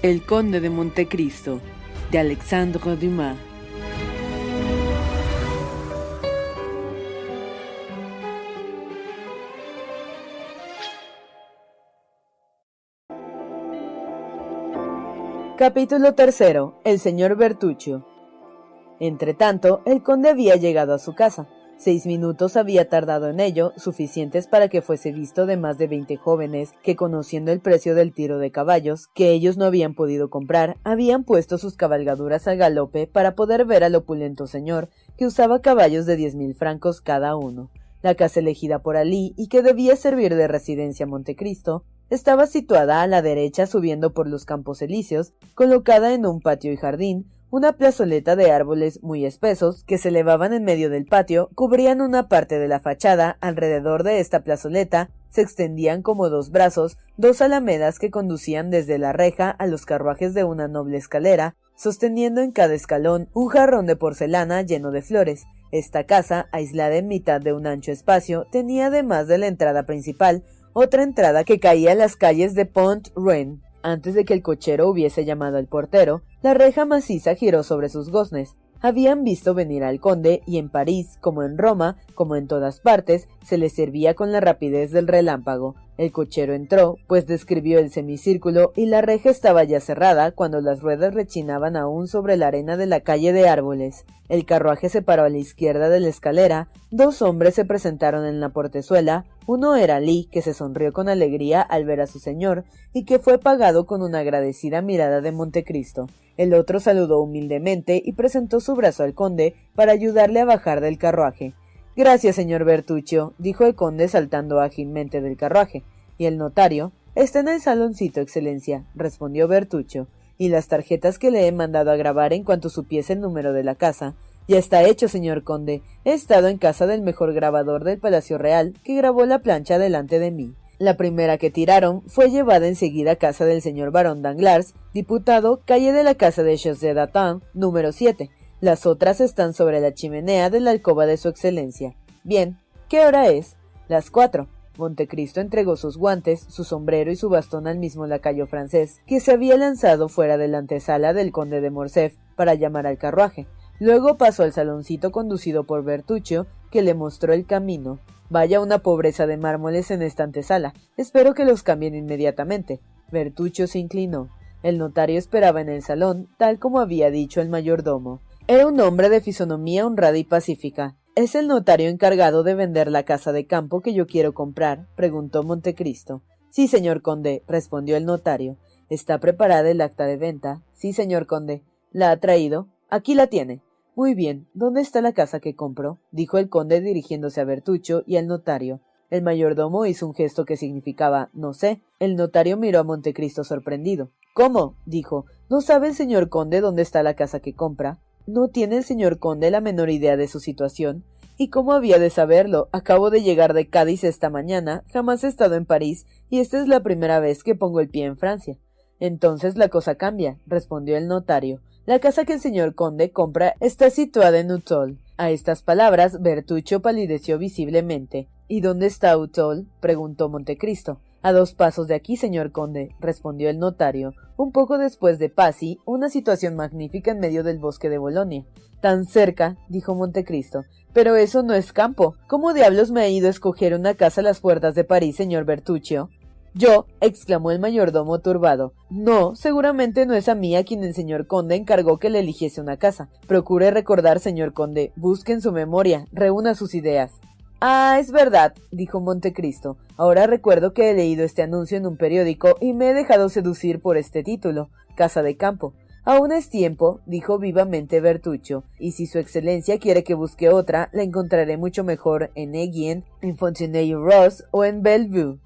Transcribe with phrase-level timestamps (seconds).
[0.00, 1.60] El Conde de Montecristo,
[2.12, 3.36] de Alexandre Dumas.
[15.56, 16.80] Capítulo tercero.
[16.84, 18.06] El señor Bertuccio.
[19.00, 21.48] Entretanto, el conde había llegado a su casa.
[21.80, 26.16] Seis minutos había tardado en ello, suficientes para que fuese visto de más de veinte
[26.16, 30.76] jóvenes que, conociendo el precio del tiro de caballos, que ellos no habían podido comprar,
[30.82, 36.04] habían puesto sus cabalgaduras al galope para poder ver al opulento señor, que usaba caballos
[36.04, 37.70] de diez mil francos cada uno.
[38.02, 43.02] La casa elegida por Alí y que debía servir de residencia a Montecristo estaba situada
[43.02, 47.72] a la derecha subiendo por los campos elíseos, colocada en un patio y jardín, una
[47.72, 52.58] plazoleta de árboles muy espesos que se elevaban en medio del patio cubrían una parte
[52.58, 53.38] de la fachada.
[53.40, 59.12] Alrededor de esta plazoleta se extendían como dos brazos dos alamedas que conducían desde la
[59.12, 63.96] reja a los carruajes de una noble escalera, sosteniendo en cada escalón un jarrón de
[63.96, 65.44] porcelana lleno de flores.
[65.72, 70.44] Esta casa, aislada en mitad de un ancho espacio, tenía además de la entrada principal
[70.74, 73.62] otra entrada que caía a las calles de Pont Ruin.
[73.82, 78.10] Antes de que el cochero hubiese llamado al portero, la reja maciza giró sobre sus
[78.10, 78.56] goznes.
[78.80, 83.26] Habían visto venir al conde y en París, como en Roma, como en todas partes,
[83.44, 85.74] se le servía con la rapidez del relámpago.
[85.96, 90.80] El cochero entró, pues describió el semicírculo y la reja estaba ya cerrada cuando las
[90.80, 94.04] ruedas rechinaban aún sobre la arena de la calle de árboles.
[94.28, 98.38] El carruaje se paró a la izquierda de la escalera, dos hombres se presentaron en
[98.38, 102.64] la portezuela, uno era Lee, que se sonrió con alegría al ver a su señor,
[102.92, 106.06] y que fue pagado con una agradecida mirada de Montecristo.
[106.38, 110.96] El otro saludó humildemente y presentó su brazo al conde para ayudarle a bajar del
[110.96, 111.52] carruaje.
[111.96, 115.82] Gracias, señor Bertuccio, dijo el conde saltando ágilmente del carruaje.
[116.16, 116.92] Y el notario.
[117.16, 120.06] Está en el saloncito, excelencia, respondió Bertuccio.
[120.38, 123.64] Y las tarjetas que le he mandado a grabar en cuanto supiese el número de
[123.64, 124.14] la casa.
[124.46, 125.82] Ya está hecho, señor conde.
[126.04, 130.20] He estado en casa del mejor grabador del Palacio Real, que grabó la plancha delante
[130.20, 130.54] de mí.
[130.78, 135.92] La primera que tiraron fue llevada enseguida a casa del señor barón Danglars, diputado, calle
[135.92, 138.30] de la casa de José Datin, número 7.
[138.60, 141.96] Las otras están sobre la chimenea de la alcoba de su excelencia.
[142.22, 142.58] Bien,
[142.88, 143.56] ¿qué hora es?
[143.88, 144.46] Las cuatro.
[144.76, 149.32] Montecristo entregó sus guantes, su sombrero y su bastón al mismo lacayo francés, que se
[149.32, 153.48] había lanzado fuera de la antesala del conde de Morcerf para llamar al carruaje.
[153.80, 157.98] Luego pasó al saloncito conducido por Bertuccio, que le mostró el camino.
[158.30, 160.74] Vaya una pobreza de mármoles en esta antesala.
[160.96, 162.80] Espero que los cambien inmediatamente.
[163.10, 164.28] Bertuccio se inclinó.
[164.62, 168.20] El notario esperaba en el salón, tal como había dicho el mayordomo.
[168.46, 170.96] Era un hombre de fisonomía honrada y pacífica.
[171.14, 174.86] ¿Es el notario encargado de vender la casa de campo que yo quiero comprar?
[174.94, 176.22] preguntó Montecristo.
[176.50, 178.56] Sí, señor conde, respondió el notario.
[178.88, 180.62] ¿Está preparada el acta de venta?
[180.72, 181.62] Sí, señor conde.
[181.90, 182.68] ¿La ha traído?
[182.88, 183.62] Aquí la tiene.
[183.98, 184.46] Muy bien.
[184.54, 185.98] ¿Dónde está la casa que compró?
[186.12, 188.80] dijo el conde dirigiéndose a Bertucho y al notario.
[189.10, 191.82] El mayordomo hizo un gesto que significaba no sé.
[191.98, 194.12] El notario miró a Montecristo sorprendido.
[194.34, 194.76] ¿Cómo?
[194.86, 195.26] dijo.
[195.50, 197.98] ¿No sabe el señor conde dónde está la casa que compra?
[198.24, 201.02] ¿No tiene el señor conde la menor idea de su situación?
[201.36, 202.68] ¿Y cómo había de saberlo?
[202.70, 206.68] Acabo de llegar de Cádiz esta mañana, jamás he estado en París, y esta es
[206.68, 208.58] la primera vez que pongo el pie en Francia.
[209.00, 211.60] Entonces la cosa cambia, respondió el notario.
[211.88, 214.98] La casa que el señor conde compra está situada en Utol.
[215.16, 218.28] A estas palabras, Bertuccio palideció visiblemente.
[218.46, 219.66] ¿Y dónde está Utol?
[219.80, 221.00] preguntó Montecristo.
[221.22, 225.78] A dos pasos de aquí, señor conde, respondió el notario, un poco después de Pasi,
[225.86, 228.44] una situación magnífica en medio del bosque de Bolonia.
[228.82, 230.64] Tan cerca, dijo Montecristo.
[230.92, 232.16] Pero eso no es campo.
[232.28, 235.46] ¿Cómo diablos me ha ido a escoger una casa a las puertas de París, señor
[235.46, 236.10] Bertuccio?
[236.58, 238.72] Yo, exclamó el mayordomo turbado.
[238.90, 242.60] No, seguramente no es a mí a quien el señor conde encargó que le eligiese
[242.60, 243.08] una casa.
[243.28, 247.12] Procure recordar, señor conde, busque en su memoria, reúna sus ideas.
[247.60, 249.76] Ah, es verdad, dijo Montecristo.
[249.96, 253.80] Ahora recuerdo que he leído este anuncio en un periódico y me he dejado seducir
[253.80, 255.74] por este título, Casa de Campo.
[256.02, 261.04] Aún es tiempo, dijo vivamente Bertuccio, y si su excelencia quiere que busque otra, la
[261.04, 265.38] encontraré mucho mejor en Eguien, en Fontenay-Ross o en Bellevue.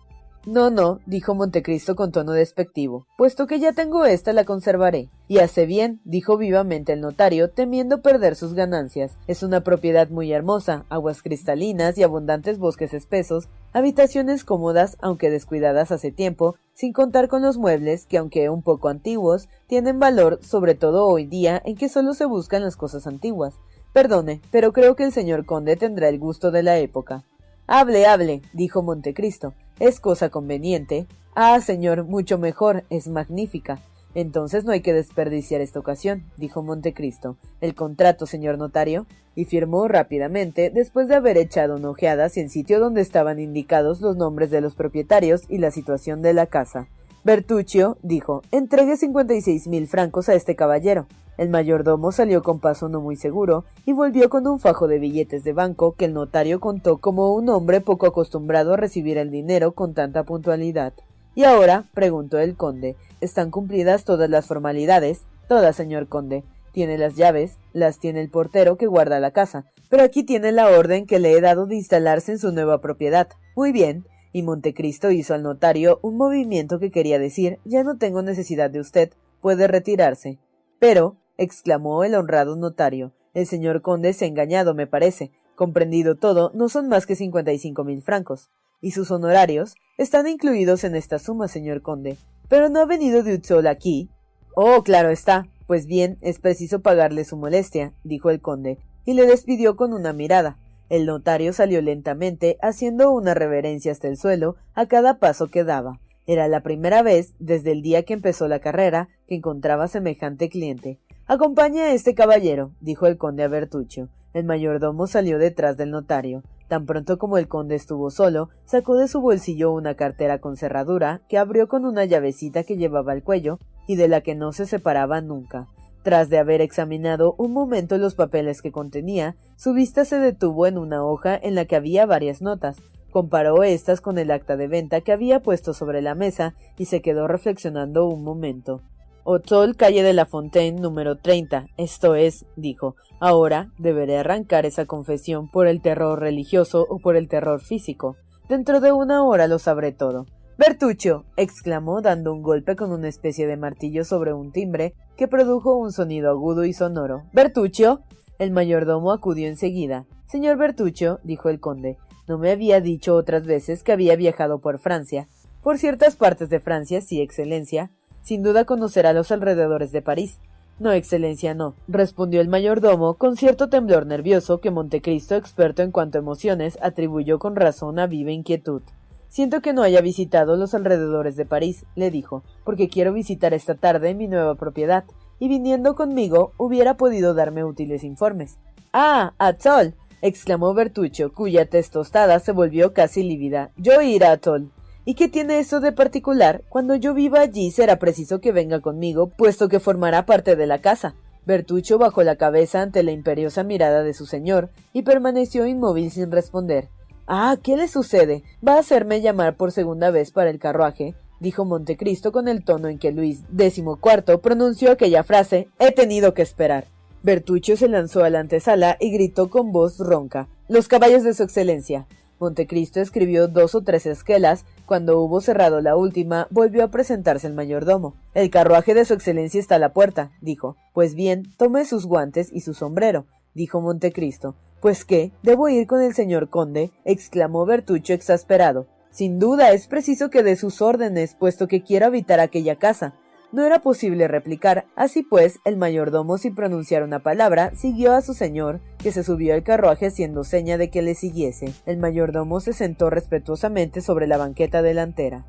[0.45, 3.07] No, no, dijo Montecristo con tono despectivo.
[3.17, 5.09] Puesto que ya tengo esta, la conservaré.
[5.29, 9.17] Y hace bien, dijo vivamente el notario, temiendo perder sus ganancias.
[9.29, 15.93] Es una propiedad muy hermosa, aguas cristalinas y abundantes bosques espesos, habitaciones cómodas, aunque descuidadas
[15.93, 20.75] hace tiempo, sin contar con los muebles, que aunque un poco antiguos, tienen valor, sobre
[20.75, 23.55] todo hoy día, en que solo se buscan las cosas antiguas.
[23.93, 27.23] Perdone, pero creo que el señor conde tendrá el gusto de la época.
[27.69, 29.55] Hable, hable, dijo Montecristo.
[29.81, 31.07] ¿Es cosa conveniente?
[31.35, 33.81] Ah, señor, mucho mejor, es magnífica.
[34.15, 37.37] Entonces no hay que desperdiciar esta ocasión, dijo Montecristo.
[37.61, 39.07] El contrato, señor notario.
[39.35, 44.03] Y firmó rápidamente, después de haber echado una ojeada hacia el sitio donde estaban indicados
[44.03, 46.89] los nombres de los propietarios y la situación de la casa.
[47.25, 51.07] Bertuccio, dijo, entregue cincuenta y seis mil francos a este caballero.
[51.39, 55.45] El mayordomo salió con paso no muy seguro y volvió con un fajo de billetes
[55.45, 59.73] de banco que el notario contó como un hombre poco acostumbrado a recibir el dinero
[59.73, 60.93] con tanta puntualidad.
[61.35, 61.89] ¿Y ahora?
[61.95, 62.97] preguntó el conde.
[63.21, 65.23] ¿Están cumplidas todas las formalidades?
[65.49, 66.45] Todas, señor conde.
[66.73, 70.69] Tiene las llaves, las tiene el portero que guarda la casa, pero aquí tiene la
[70.69, 73.29] orden que le he dado de instalarse en su nueva propiedad.
[73.57, 74.07] Muy bien.
[74.35, 78.81] Y Montecristo hizo al notario un movimiento que quería decir ya no tengo necesidad de
[78.81, 79.13] usted,
[79.43, 80.39] puede retirarse.
[80.79, 83.13] Pero, exclamó el honrado notario.
[83.35, 85.33] El señor conde se ha engañado, me parece.
[85.55, 88.51] Comprendido todo, no son más que cincuenta y cinco mil francos.
[88.81, 92.17] Y sus honorarios están incluidos en esta suma, señor conde.
[92.49, 94.11] Pero no ha venido de Utzol aquí.
[94.55, 95.47] Oh, claro está.
[95.67, 100.13] Pues bien, es preciso pagarle su molestia, dijo el conde, y le despidió con una
[100.13, 100.59] mirada.
[100.91, 106.01] El notario salió lentamente, haciendo una reverencia hasta el suelo a cada paso que daba.
[106.27, 110.99] Era la primera vez, desde el día que empezó la carrera, que encontraba semejante cliente.
[111.35, 114.11] Acompaña a este caballero, dijo el conde a Bertuccio.
[114.35, 116.43] El mayordomo salió detrás del notario.
[116.69, 121.23] Tan pronto como el conde estuvo solo, sacó de su bolsillo una cartera con cerradura,
[121.31, 123.59] que abrió con una llavecita que llevaba al cuello,
[123.89, 125.69] y de la que no se separaba nunca.
[126.03, 130.77] Tras de haber examinado un momento los papeles que contenía, su vista se detuvo en
[130.77, 132.77] una hoja en la que había varias notas.
[133.11, 137.01] Comparó estas con el acta de venta que había puesto sobre la mesa y se
[137.01, 138.83] quedó reflexionando un momento.
[139.25, 141.67] Otol, calle de la Fontaine, número 30.
[141.77, 147.29] Esto es, dijo, ahora deberé arrancar esa confesión por el terror religioso o por el
[147.29, 148.17] terror físico.
[148.49, 150.27] Dentro de una hora lo sabré todo.
[150.59, 155.77] Bertuccio, exclamó dando un golpe con una especie de martillo sobre un timbre que produjo
[155.77, 157.23] un sonido agudo y sonoro.
[157.33, 158.03] Bertuccio.
[158.39, 160.05] El mayordomo acudió enseguida.
[160.27, 164.79] Señor Bertuccio, dijo el conde, no me había dicho otras veces que había viajado por
[164.79, 165.29] Francia.
[165.63, 167.93] Por ciertas partes de Francia, sí, excelencia.
[168.23, 170.39] Sin duda conocerá los alrededores de París.
[170.79, 176.19] No, excelencia, no, respondió el mayordomo con cierto temblor nervioso que Montecristo, experto en cuanto
[176.19, 178.83] a emociones, atribuyó con razón a viva inquietud.
[179.29, 183.75] Siento que no haya visitado los alrededores de París, le dijo, porque quiero visitar esta
[183.75, 185.05] tarde mi nueva propiedad,
[185.39, 188.59] y viniendo conmigo hubiera podido darme útiles informes.
[188.93, 193.71] Ah, Atol, exclamó Bertuccio, cuya tez tostada se volvió casi lívida.
[193.77, 194.71] Yo iré a Atol.
[195.05, 196.63] ¿Y qué tiene eso de particular?
[196.69, 200.81] Cuando yo viva allí será preciso que venga conmigo, puesto que formará parte de la
[200.81, 201.17] casa.
[201.45, 206.31] Bertuccio bajó la cabeza ante la imperiosa mirada de su señor y permaneció inmóvil sin
[206.31, 206.89] responder.
[207.27, 208.45] Ah, ¿qué le sucede?
[208.67, 211.17] ¿Va a hacerme llamar por segunda vez para el carruaje?
[211.41, 216.43] dijo Montecristo con el tono en que Luis XIV pronunció aquella frase He tenido que
[216.43, 216.85] esperar.
[217.25, 221.43] Bertuccio se lanzó a la antesala y gritó con voz ronca Los caballos de su
[221.43, 222.07] excelencia.
[222.43, 224.65] Montecristo escribió dos o tres esquelas.
[224.85, 228.15] Cuando hubo cerrado la última, volvió a presentarse el mayordomo.
[228.35, 230.77] El carruaje de su excelencia está a la puerta, dijo.
[230.93, 234.57] Pues bien, tome sus guantes y su sombrero, dijo Montecristo.
[234.81, 238.89] Pues qué, debo ir con el señor conde, exclamó Bertuccio exasperado.
[239.13, 243.15] Sin duda es preciso que dé sus órdenes, puesto que quiero habitar aquella casa.
[243.53, 248.33] No era posible replicar, así pues, el mayordomo sin pronunciar una palabra siguió a su
[248.33, 251.75] señor, que se subió al carruaje haciendo seña de que le siguiese.
[251.85, 255.45] El mayordomo se sentó respetuosamente sobre la banqueta delantera.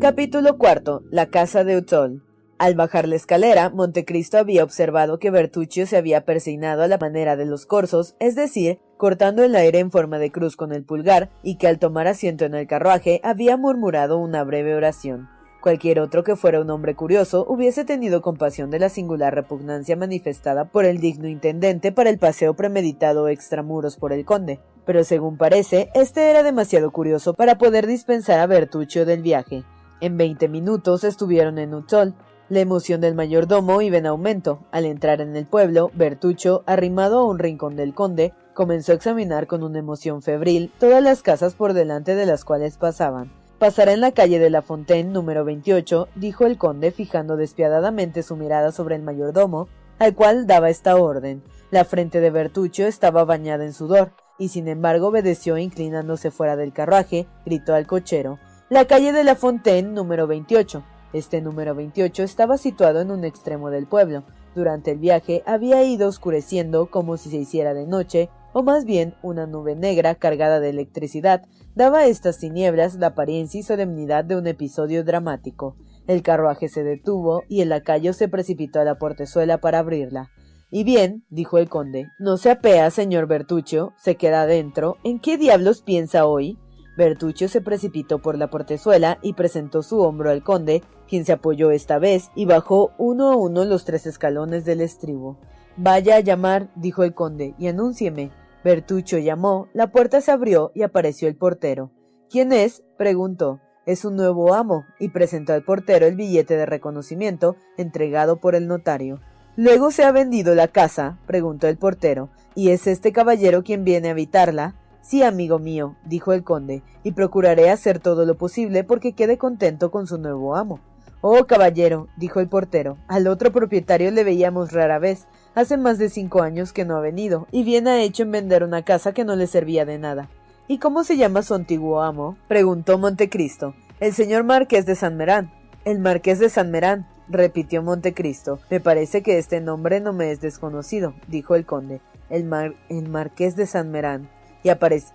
[0.00, 1.02] Capítulo cuarto.
[1.10, 2.25] La casa de Utol.
[2.58, 7.36] Al bajar la escalera, Montecristo había observado que Bertuccio se había persignado a la manera
[7.36, 11.28] de los corzos, es decir, cortando el aire en forma de cruz con el pulgar,
[11.42, 15.28] y que al tomar asiento en el carruaje había murmurado una breve oración.
[15.60, 20.64] Cualquier otro que fuera un hombre curioso hubiese tenido compasión de la singular repugnancia manifestada
[20.64, 25.90] por el digno intendente para el paseo premeditado extramuros por el conde, pero según parece,
[25.92, 29.64] este era demasiado curioso para poder dispensar a Bertuccio del viaje.
[30.00, 32.14] En veinte minutos estuvieron en Utzol,
[32.48, 34.60] la emoción del mayordomo iba en aumento.
[34.70, 39.46] Al entrar en el pueblo, Bertucho, arrimado a un rincón del conde, comenzó a examinar
[39.46, 43.32] con una emoción febril todas las casas por delante de las cuales pasaban.
[43.58, 48.36] Pasará en la calle de la Fontaine número 28, dijo el conde fijando despiadadamente su
[48.36, 51.42] mirada sobre el mayordomo, al cual daba esta orden.
[51.70, 56.72] La frente de Bertucho estaba bañada en sudor, y sin embargo obedeció inclinándose fuera del
[56.72, 58.38] carruaje, gritó al cochero.
[58.68, 60.82] La calle de la Fontaine número 28.
[61.12, 64.24] Este número 28 estaba situado en un extremo del pueblo.
[64.54, 69.14] Durante el viaje había ido oscureciendo como si se hiciera de noche, o más bien
[69.22, 71.42] una nube negra cargada de electricidad
[71.74, 75.76] daba a estas tinieblas la apariencia y solemnidad de un episodio dramático.
[76.06, 80.30] El carruaje se detuvo y el lacayo se precipitó a la portezuela para abrirla.
[80.70, 84.96] Y bien, dijo el conde, no se apea, señor Bertuccio, se queda adentro.
[85.04, 86.58] ¿En qué diablos piensa hoy?
[86.96, 91.70] Bertuccio se precipitó por la portezuela y presentó su hombro al conde, quien se apoyó
[91.70, 95.38] esta vez y bajó uno a uno los tres escalones del estribo.
[95.76, 98.30] Vaya a llamar, dijo el conde, y anúncieme.
[98.64, 101.92] Bertuccio llamó, la puerta se abrió y apareció el portero.
[102.30, 102.82] ¿Quién es?
[102.96, 103.60] preguntó.
[103.84, 108.66] Es un nuevo amo, y presentó al portero el billete de reconocimiento entregado por el
[108.66, 109.20] notario.
[109.54, 111.18] ¿Luego se ha vendido la casa?
[111.26, 112.30] preguntó el portero.
[112.54, 114.74] ¿Y es este caballero quien viene a habitarla?
[115.06, 119.92] Sí, amigo mío, dijo el conde, y procuraré hacer todo lo posible porque quede contento
[119.92, 120.80] con su nuevo amo.
[121.20, 125.28] Oh, caballero, dijo el portero, al otro propietario le veíamos rara vez.
[125.54, 128.64] Hace más de cinco años que no ha venido, y bien ha hecho en vender
[128.64, 130.28] una casa que no le servía de nada.
[130.66, 132.36] ¿Y cómo se llama su antiguo amo?
[132.48, 133.74] preguntó Montecristo.
[134.00, 135.52] El señor Marqués de San Merán.
[135.84, 138.58] El Marqués de San Merán, repitió Montecristo.
[138.70, 142.00] Me parece que este nombre no me es desconocido, dijo el conde.
[142.28, 144.34] El, mar el Marqués de San Merán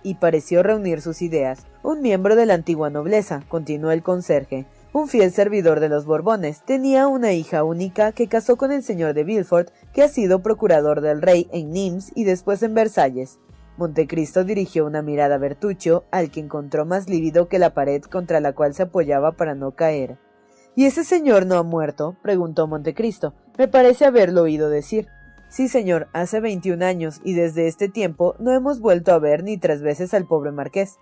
[0.02, 1.66] y, pareció reunir sus ideas.
[1.82, 6.62] Un miembro de la antigua nobleza, continuó el conserje, un fiel servidor de los Borbones,
[6.64, 11.00] tenía una hija única que casó con el señor de Villefort, que ha sido procurador
[11.00, 13.38] del rey en Nimes y después en Versalles.
[13.78, 18.40] Montecristo dirigió una mirada a Bertuccio, al que encontró más lívido que la pared contra
[18.40, 20.18] la cual se apoyaba para no caer.
[20.74, 22.16] ¿Y ese señor no ha muerto?
[22.22, 23.34] preguntó Montecristo.
[23.58, 25.08] Me parece haberlo oído decir.
[25.52, 29.58] Sí, señor, hace veintiún años, y desde este tiempo no hemos vuelto a ver ni
[29.58, 30.96] tres veces al pobre marqués.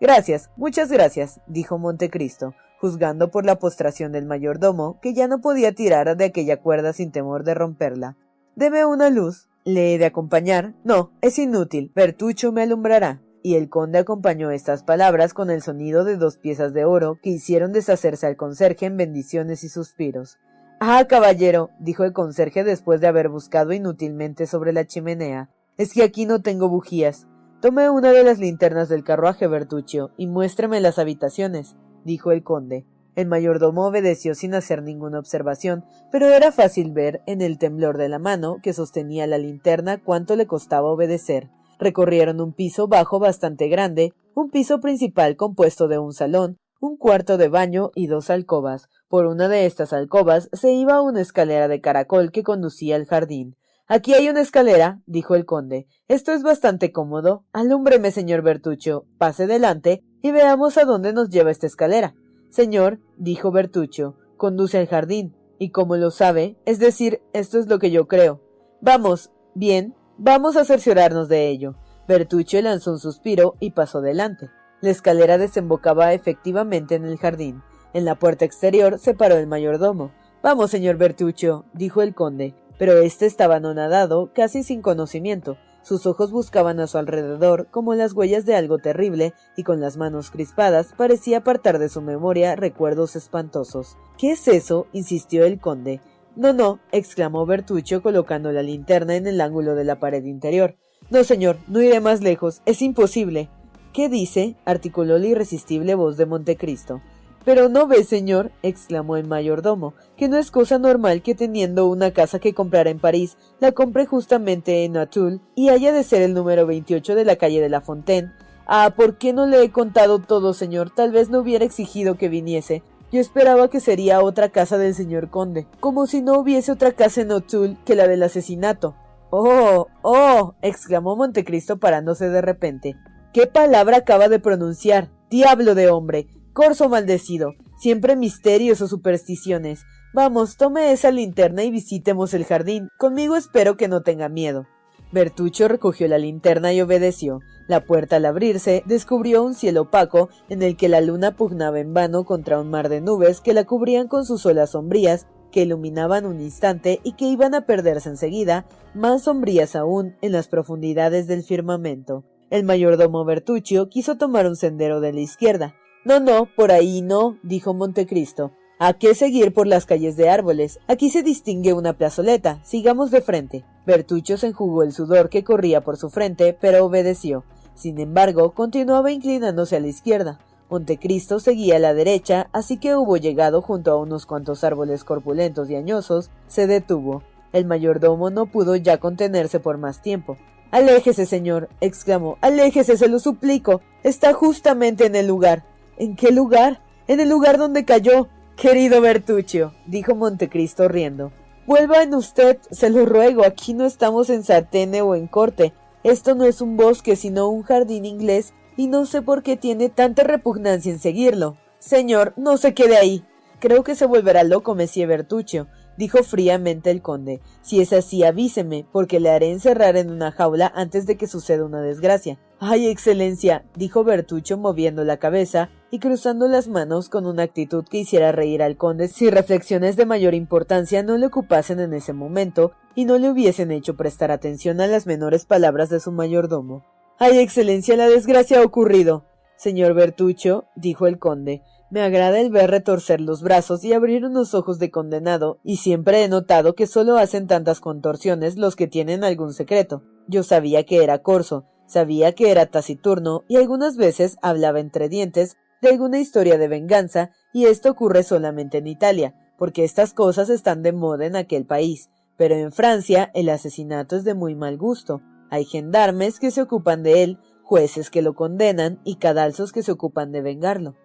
[0.00, 5.74] Gracias, muchas gracias, dijo Montecristo, juzgando por la postración del mayordomo, que ya no podía
[5.74, 8.16] tirar de aquella cuerda sin temor de romperla.
[8.56, 9.50] Deme una luz.
[9.64, 10.72] ¿Le he de acompañar?
[10.84, 11.92] No, es inútil.
[11.94, 13.20] Bertucho me alumbrará.
[13.42, 17.28] Y el conde acompañó estas palabras con el sonido de dos piezas de oro que
[17.28, 20.38] hicieron deshacerse al conserje en bendiciones y suspiros.
[20.84, 25.48] Ah, caballero, dijo el conserje después de haber buscado inútilmente sobre la chimenea.
[25.78, 27.28] Es que aquí no tengo bujías.
[27.60, 32.84] Tome una de las linternas del carruaje, Bertuccio, y muéstreme las habitaciones, dijo el conde.
[33.14, 38.08] El mayordomo obedeció sin hacer ninguna observación, pero era fácil ver, en el temblor de
[38.08, 41.48] la mano que sostenía la linterna, cuánto le costaba obedecer.
[41.78, 47.38] Recorrieron un piso bajo bastante grande, un piso principal compuesto de un salón, un cuarto
[47.38, 48.88] de baño y dos alcobas.
[49.12, 53.58] Por una de estas alcobas se iba una escalera de caracol que conducía al jardín.
[53.86, 55.86] Aquí hay una escalera, dijo el conde.
[56.08, 57.44] Esto es bastante cómodo.
[57.52, 59.04] Alúmbreme, señor Bertuccio.
[59.18, 62.14] Pase delante y veamos a dónde nos lleva esta escalera.
[62.48, 65.36] Señor, dijo Bertuccio, conduce al jardín.
[65.58, 68.40] Y como lo sabe, es decir, esto es lo que yo creo.
[68.80, 71.74] Vamos, bien, vamos a cerciorarnos de ello.
[72.08, 74.48] Bertuccio lanzó un suspiro y pasó delante.
[74.80, 77.62] La escalera desembocaba efectivamente en el jardín.
[77.94, 80.12] En la puerta exterior se paró el mayordomo.
[80.42, 85.56] Vamos, señor Bertuccio, dijo el conde, pero éste estaba anonadado, casi sin conocimiento.
[85.82, 89.96] Sus ojos buscaban a su alrededor como las huellas de algo terrible, y con las
[89.96, 93.96] manos crispadas parecía apartar de su memoria recuerdos espantosos.
[94.16, 94.86] ¿Qué es eso?
[94.92, 96.00] insistió el conde.
[96.34, 100.76] No, no, exclamó Bertuccio colocando la linterna en el ángulo de la pared interior.
[101.10, 102.62] No, señor, no iré más lejos.
[102.64, 103.50] Es imposible.
[103.92, 104.56] ¿Qué dice?
[104.64, 107.02] articuló la irresistible voz de Montecristo.
[107.44, 112.12] Pero no ve, señor, exclamó el mayordomo, que no es cosa normal que teniendo una
[112.12, 116.34] casa que comprar en París, la compre justamente en Atul y haya de ser el
[116.34, 118.32] número 28 de la calle de la Fontaine.
[118.66, 120.90] Ah, ¿por qué no le he contado todo, señor?
[120.90, 122.82] Tal vez no hubiera exigido que viniese.
[123.10, 127.20] Yo esperaba que sería otra casa del señor conde, como si no hubiese otra casa
[127.20, 128.94] en Atul que la del asesinato.
[129.30, 132.96] Oh, oh, exclamó Montecristo parándose de repente.
[133.32, 135.10] ¿Qué palabra acaba de pronunciar?
[135.30, 136.28] Diablo de hombre.
[136.52, 139.86] Corso maldecido, siempre misterios o supersticiones.
[140.12, 142.88] Vamos, tome esa linterna y visitemos el jardín.
[142.98, 144.66] Conmigo espero que no tenga miedo.
[145.12, 147.40] Bertuccio recogió la linterna y obedeció.
[147.68, 151.94] La puerta al abrirse descubrió un cielo opaco en el que la luna pugnaba en
[151.94, 156.26] vano contra un mar de nubes que la cubrían con sus olas sombrías, que iluminaban
[156.26, 161.44] un instante y que iban a perderse enseguida, más sombrías aún en las profundidades del
[161.44, 162.24] firmamento.
[162.50, 167.38] El mayordomo Bertuccio quiso tomar un sendero de la izquierda, no, no, por ahí no,
[167.42, 168.50] dijo Montecristo.
[168.80, 170.80] ¿A qué seguir por las calles de árboles?
[170.88, 172.58] Aquí se distingue una plazoleta.
[172.64, 173.64] Sigamos de frente.
[173.86, 177.44] Bertuccio se enjugó el sudor que corría por su frente, pero obedeció.
[177.76, 180.40] Sin embargo, continuaba inclinándose a la izquierda.
[180.68, 185.70] Montecristo seguía a la derecha, así que hubo llegado junto a unos cuantos árboles corpulentos
[185.70, 187.22] y añosos, se detuvo.
[187.52, 190.38] El mayordomo no pudo ya contenerse por más tiempo.
[190.72, 192.38] Aléjese, señor, exclamó.
[192.40, 193.82] Aléjese, se lo suplico.
[194.02, 195.64] Está justamente en el lugar.
[195.96, 196.80] ¿En qué lugar?
[197.06, 198.28] En el lugar donde cayó.
[198.56, 201.32] Querido Bertuccio, dijo Montecristo riendo.
[201.66, 205.72] Vuelva en usted, se lo ruego, aquí no estamos en Satene o en corte.
[206.04, 209.88] Esto no es un bosque, sino un jardín inglés, y no sé por qué tiene
[209.88, 211.56] tanta repugnancia en seguirlo.
[211.78, 213.24] Señor, no se quede ahí.
[213.58, 217.40] Creo que se volverá loco, Monsieur Bertuccio dijo fríamente el conde.
[217.62, 221.64] Si es así, avíseme, porque le haré encerrar en una jaula antes de que suceda
[221.64, 222.38] una desgracia.
[222.58, 227.98] Ay, excelencia, dijo Bertucho moviendo la cabeza y cruzando las manos con una actitud que
[227.98, 232.72] hiciera reír al conde si reflexiones de mayor importancia no le ocupasen en ese momento
[232.94, 236.84] y no le hubiesen hecho prestar atención a las menores palabras de su mayordomo.
[237.18, 239.24] Ay, excelencia, la desgracia ha ocurrido.
[239.56, 244.54] Señor Bertucho, dijo el conde, me agrada el ver retorcer los brazos y abrir unos
[244.54, 249.24] ojos de condenado, y siempre he notado que solo hacen tantas contorsiones los que tienen
[249.24, 250.02] algún secreto.
[250.26, 255.58] Yo sabía que era corso, sabía que era taciturno, y algunas veces hablaba entre dientes
[255.82, 260.82] de alguna historia de venganza, y esto ocurre solamente en Italia, porque estas cosas están
[260.82, 262.08] de moda en aquel país.
[262.38, 265.20] Pero en Francia el asesinato es de muy mal gusto.
[265.50, 269.92] Hay gendarmes que se ocupan de él, jueces que lo condenan y cadalzos que se
[269.92, 270.96] ocupan de vengarlo.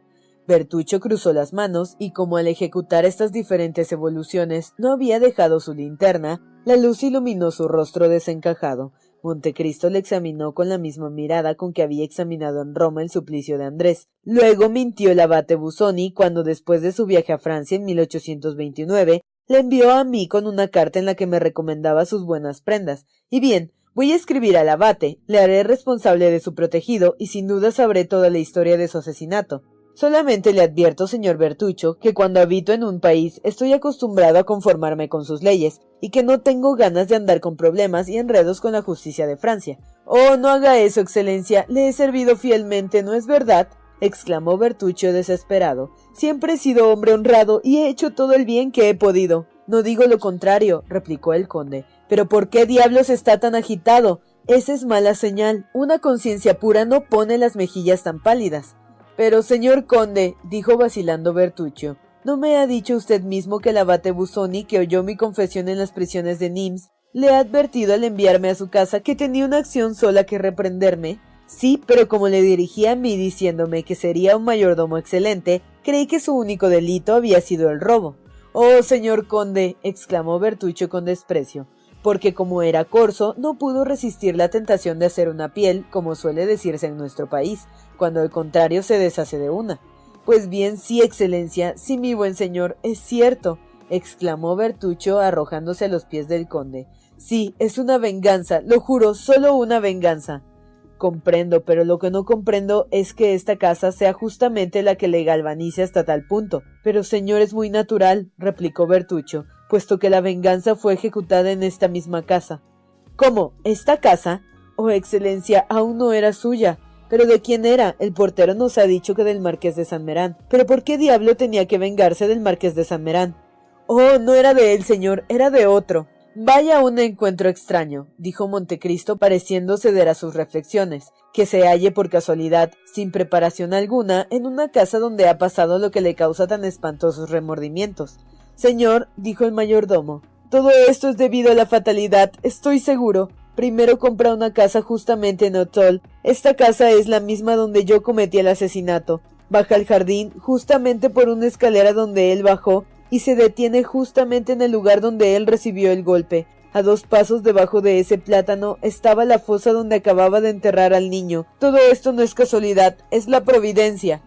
[0.47, 5.73] Bertucho cruzó las manos y como al ejecutar estas diferentes evoluciones no había dejado su
[5.73, 8.93] linterna, la luz iluminó su rostro desencajado.
[9.23, 13.57] Montecristo le examinó con la misma mirada con que había examinado en Roma el suplicio
[13.57, 14.07] de Andrés.
[14.23, 19.59] Luego mintió el abate Busoni cuando después de su viaje a Francia en 1829 le
[19.59, 23.05] envió a mí con una carta en la que me recomendaba sus buenas prendas.
[23.29, 27.47] Y bien, voy a escribir al abate, le haré responsable de su protegido y sin
[27.47, 29.63] duda sabré toda la historia de su asesinato.
[29.97, 35.09] Solamente le advierto, señor Bertucho, que cuando habito en un país estoy acostumbrado a conformarme
[35.09, 38.73] con sus leyes, y que no tengo ganas de andar con problemas y enredos con
[38.73, 39.79] la justicia de Francia.
[40.05, 41.65] Oh, no haga eso, Excelencia.
[41.67, 43.69] Le he servido fielmente, ¿no es verdad?
[43.99, 45.89] exclamó Bertucho desesperado.
[46.13, 49.47] Siempre he sido hombre honrado y he hecho todo el bien que he podido.
[49.65, 51.85] No digo lo contrario, replicó el conde.
[52.07, 54.21] Pero ¿por qué diablos está tan agitado?
[54.45, 55.67] Esa es mala señal.
[55.73, 58.75] Una conciencia pura no pone las mejillas tan pálidas.
[59.17, 64.11] Pero, señor conde, dijo vacilando Bertuccio, ¿no me ha dicho usted mismo que el abate
[64.11, 68.49] Busoni, que oyó mi confesión en las prisiones de Nims, le ha advertido al enviarme
[68.49, 71.19] a su casa que tenía una acción sola que reprenderme?
[71.47, 76.19] Sí, pero como le dirigía a mí diciéndome que sería un mayordomo excelente, creí que
[76.19, 78.17] su único delito había sido el robo.
[78.53, 81.65] Oh, señor conde, exclamó Bertuccio con desprecio,
[82.03, 86.45] porque como era corso, no pudo resistir la tentación de hacer una piel, como suele
[86.45, 89.79] decirse en nuestro país, cuando al contrario se deshace de una.
[90.25, 96.05] Pues bien, sí, Excelencia, sí, mi buen señor, es cierto, exclamó Bertucho arrojándose a los
[96.05, 96.87] pies del conde.
[97.17, 100.43] Sí, es una venganza, lo juro, solo una venganza.
[100.97, 105.23] Comprendo, pero lo que no comprendo es que esta casa sea justamente la que le
[105.23, 106.63] galvanice hasta tal punto.
[106.83, 111.87] Pero señor es muy natural, replicó Bertuccio, puesto que la venganza fue ejecutada en esta
[111.87, 112.61] misma casa.
[113.15, 113.53] ¿Cómo?
[113.63, 114.41] ¿Esta casa?
[114.75, 116.79] Oh, Excelencia, aún no era suya.
[117.09, 117.95] ¿Pero de quién era?
[117.99, 120.37] El portero nos ha dicho que del Marqués de San Merán.
[120.49, 123.35] ¿Pero por qué diablo tenía que vengarse del Marqués de San Merán?
[123.87, 126.07] Oh, no era de él, señor, era de otro.
[126.35, 132.11] Vaya un encuentro extraño, dijo Montecristo pareciendo ceder a sus reflexiones, que se halle por
[132.11, 136.63] casualidad, sin preparación alguna, en una casa donde ha pasado lo que le causa tan
[136.63, 138.17] espantosos remordimientos.
[138.53, 143.29] Señor, dijo el mayordomo, todo esto es debido a la fatalidad, estoy seguro.
[143.57, 146.03] Primero compra una casa justamente en Otol.
[146.21, 149.19] Esta casa es la misma donde yo cometí el asesinato.
[149.49, 154.61] Baja al jardín, justamente por una escalera donde él bajó, y se detiene justamente en
[154.61, 156.45] el lugar donde él recibió el golpe.
[156.71, 161.09] A dos pasos debajo de ese plátano estaba la fosa donde acababa de enterrar al
[161.09, 161.47] niño.
[161.57, 164.21] Todo esto no es casualidad, es la providencia.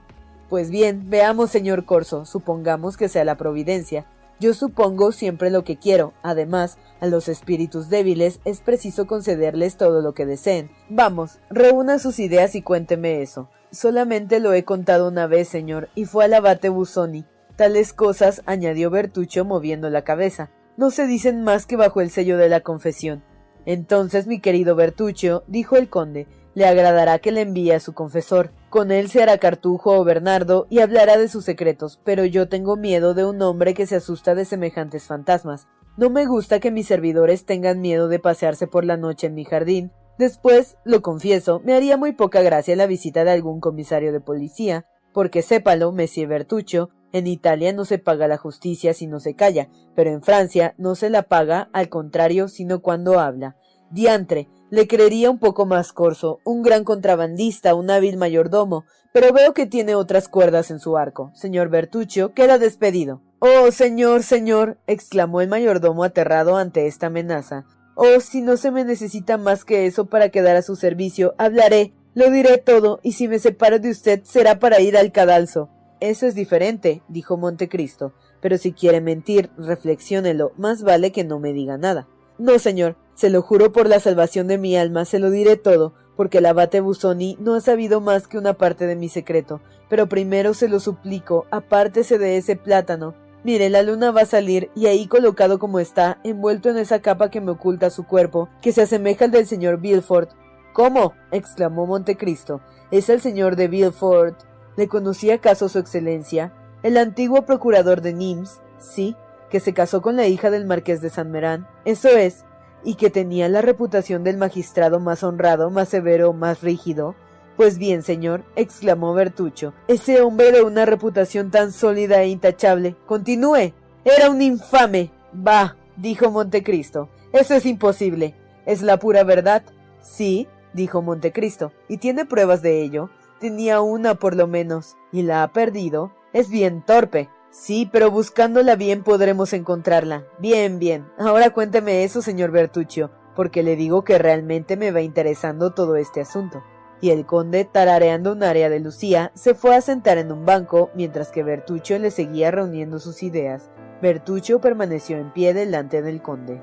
[0.48, 4.06] Pues bien, veamos, señor Corso, supongamos que sea la providencia.
[4.40, 6.14] Yo supongo siempre lo que quiero.
[6.22, 10.70] Además, a los espíritus débiles es preciso concederles todo lo que deseen.
[10.88, 13.50] Vamos, reúna sus ideas y cuénteme eso.
[13.70, 17.26] Solamente lo he contado una vez, señor, y fue al abate Busoni.
[17.56, 22.38] Tales cosas, añadió Bertuccio moviendo la cabeza, no se dicen más que bajo el sello
[22.38, 23.22] de la confesión.
[23.66, 26.26] Entonces, mi querido Bertuccio, dijo el conde,
[26.60, 28.52] le agradará que le envíe a su confesor.
[28.68, 32.76] Con él se hará cartujo o Bernardo y hablará de sus secretos, pero yo tengo
[32.76, 35.68] miedo de un hombre que se asusta de semejantes fantasmas.
[35.96, 39.46] No me gusta que mis servidores tengan miedo de pasearse por la noche en mi
[39.46, 39.90] jardín.
[40.18, 44.84] Después, lo confieso, me haría muy poca gracia la visita de algún comisario de policía,
[45.14, 49.70] porque sépalo, Monsieur Bertuccio, en Italia no se paga la justicia si no se calla,
[49.96, 53.56] pero en Francia no se la paga, al contrario, sino cuando habla.
[53.90, 59.52] Diantre, le creería un poco más corso, un gran contrabandista, un hábil mayordomo, pero veo
[59.52, 61.32] que tiene otras cuerdas en su arco.
[61.34, 63.20] Señor Bertuccio, queda despedido.
[63.40, 67.64] Oh, señor, señor, exclamó el mayordomo aterrado ante esta amenaza.
[67.96, 71.92] Oh, si no se me necesita más que eso para quedar a su servicio, hablaré,
[72.14, 75.68] lo diré todo, y si me separo de usted será para ir al cadalso.
[76.00, 81.52] Eso es diferente, dijo Montecristo, pero si quiere mentir, reflexiónelo, más vale que no me
[81.52, 82.08] diga nada.
[82.38, 85.92] No, señor, se lo juro por la salvación de mi alma, se lo diré todo,
[86.16, 90.08] porque el abate Busoni no ha sabido más que una parte de mi secreto, pero
[90.08, 93.14] primero se lo suplico, apártese de ese plátano.
[93.44, 97.30] Mire, la luna va a salir, y ahí colocado como está, envuelto en esa capa
[97.30, 100.28] que me oculta su cuerpo, que se asemeja al del señor Bilford.
[100.72, 101.12] ¿Cómo?
[101.30, 102.62] exclamó Montecristo.
[102.90, 104.32] Es el señor de Bilford.
[104.78, 106.54] ¿Le conocía acaso su excelencia?
[106.82, 109.14] El antiguo procurador de Nimes, sí,
[109.50, 112.46] que se casó con la hija del marqués de San Merán, eso es,
[112.84, 117.14] y que tenía la reputación del magistrado más honrado, más severo, más rígido.
[117.56, 122.96] Pues bien, señor, exclamó Bertuccio, ese hombre de una reputación tan sólida e intachable.
[123.06, 123.72] Continúe.
[124.04, 125.10] Era un infame.
[125.32, 127.10] Bah, dijo Montecristo.
[127.32, 128.34] Eso es imposible.
[128.64, 129.62] ¿Es la pura verdad?
[130.00, 131.72] Sí, dijo Montecristo.
[131.88, 133.10] ¿Y tiene pruebas de ello?
[133.40, 136.12] Tenía una por lo menos, y la ha perdido.
[136.32, 137.28] Es bien torpe.
[137.50, 140.24] Sí, pero buscándola bien podremos encontrarla.
[140.38, 141.10] Bien, bien.
[141.18, 146.20] Ahora cuénteme eso, señor Bertuccio, porque le digo que realmente me va interesando todo este
[146.20, 146.62] asunto.
[147.00, 150.90] Y el conde, tarareando un área de Lucía, se fue a sentar en un banco
[150.94, 153.70] mientras que Bertuccio le seguía reuniendo sus ideas.
[154.00, 156.62] Bertuccio permaneció en pie delante del conde.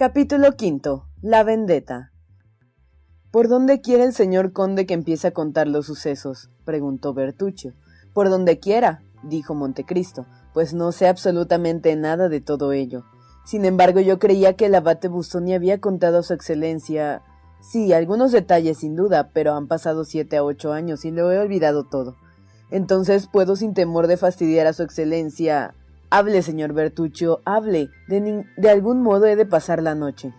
[0.00, 1.02] Capítulo V.
[1.20, 2.10] La vendetta.
[3.30, 6.48] ¿Por dónde quiere el señor conde que empiece a contar los sucesos?
[6.64, 7.74] preguntó Bertuccio.
[8.14, 13.04] Por donde quiera, dijo Montecristo, pues no sé absolutamente nada de todo ello.
[13.44, 17.22] Sin embargo, yo creía que el abate Busoni había contado a su excelencia.
[17.60, 21.38] Sí, algunos detalles sin duda, pero han pasado siete a ocho años y lo he
[21.38, 22.16] olvidado todo.
[22.70, 25.74] Entonces puedo sin temor de fastidiar a su excelencia.
[26.12, 27.90] Hable, señor Bertuccio, hable.
[28.08, 30.34] De, algún modo he de pasar la noche.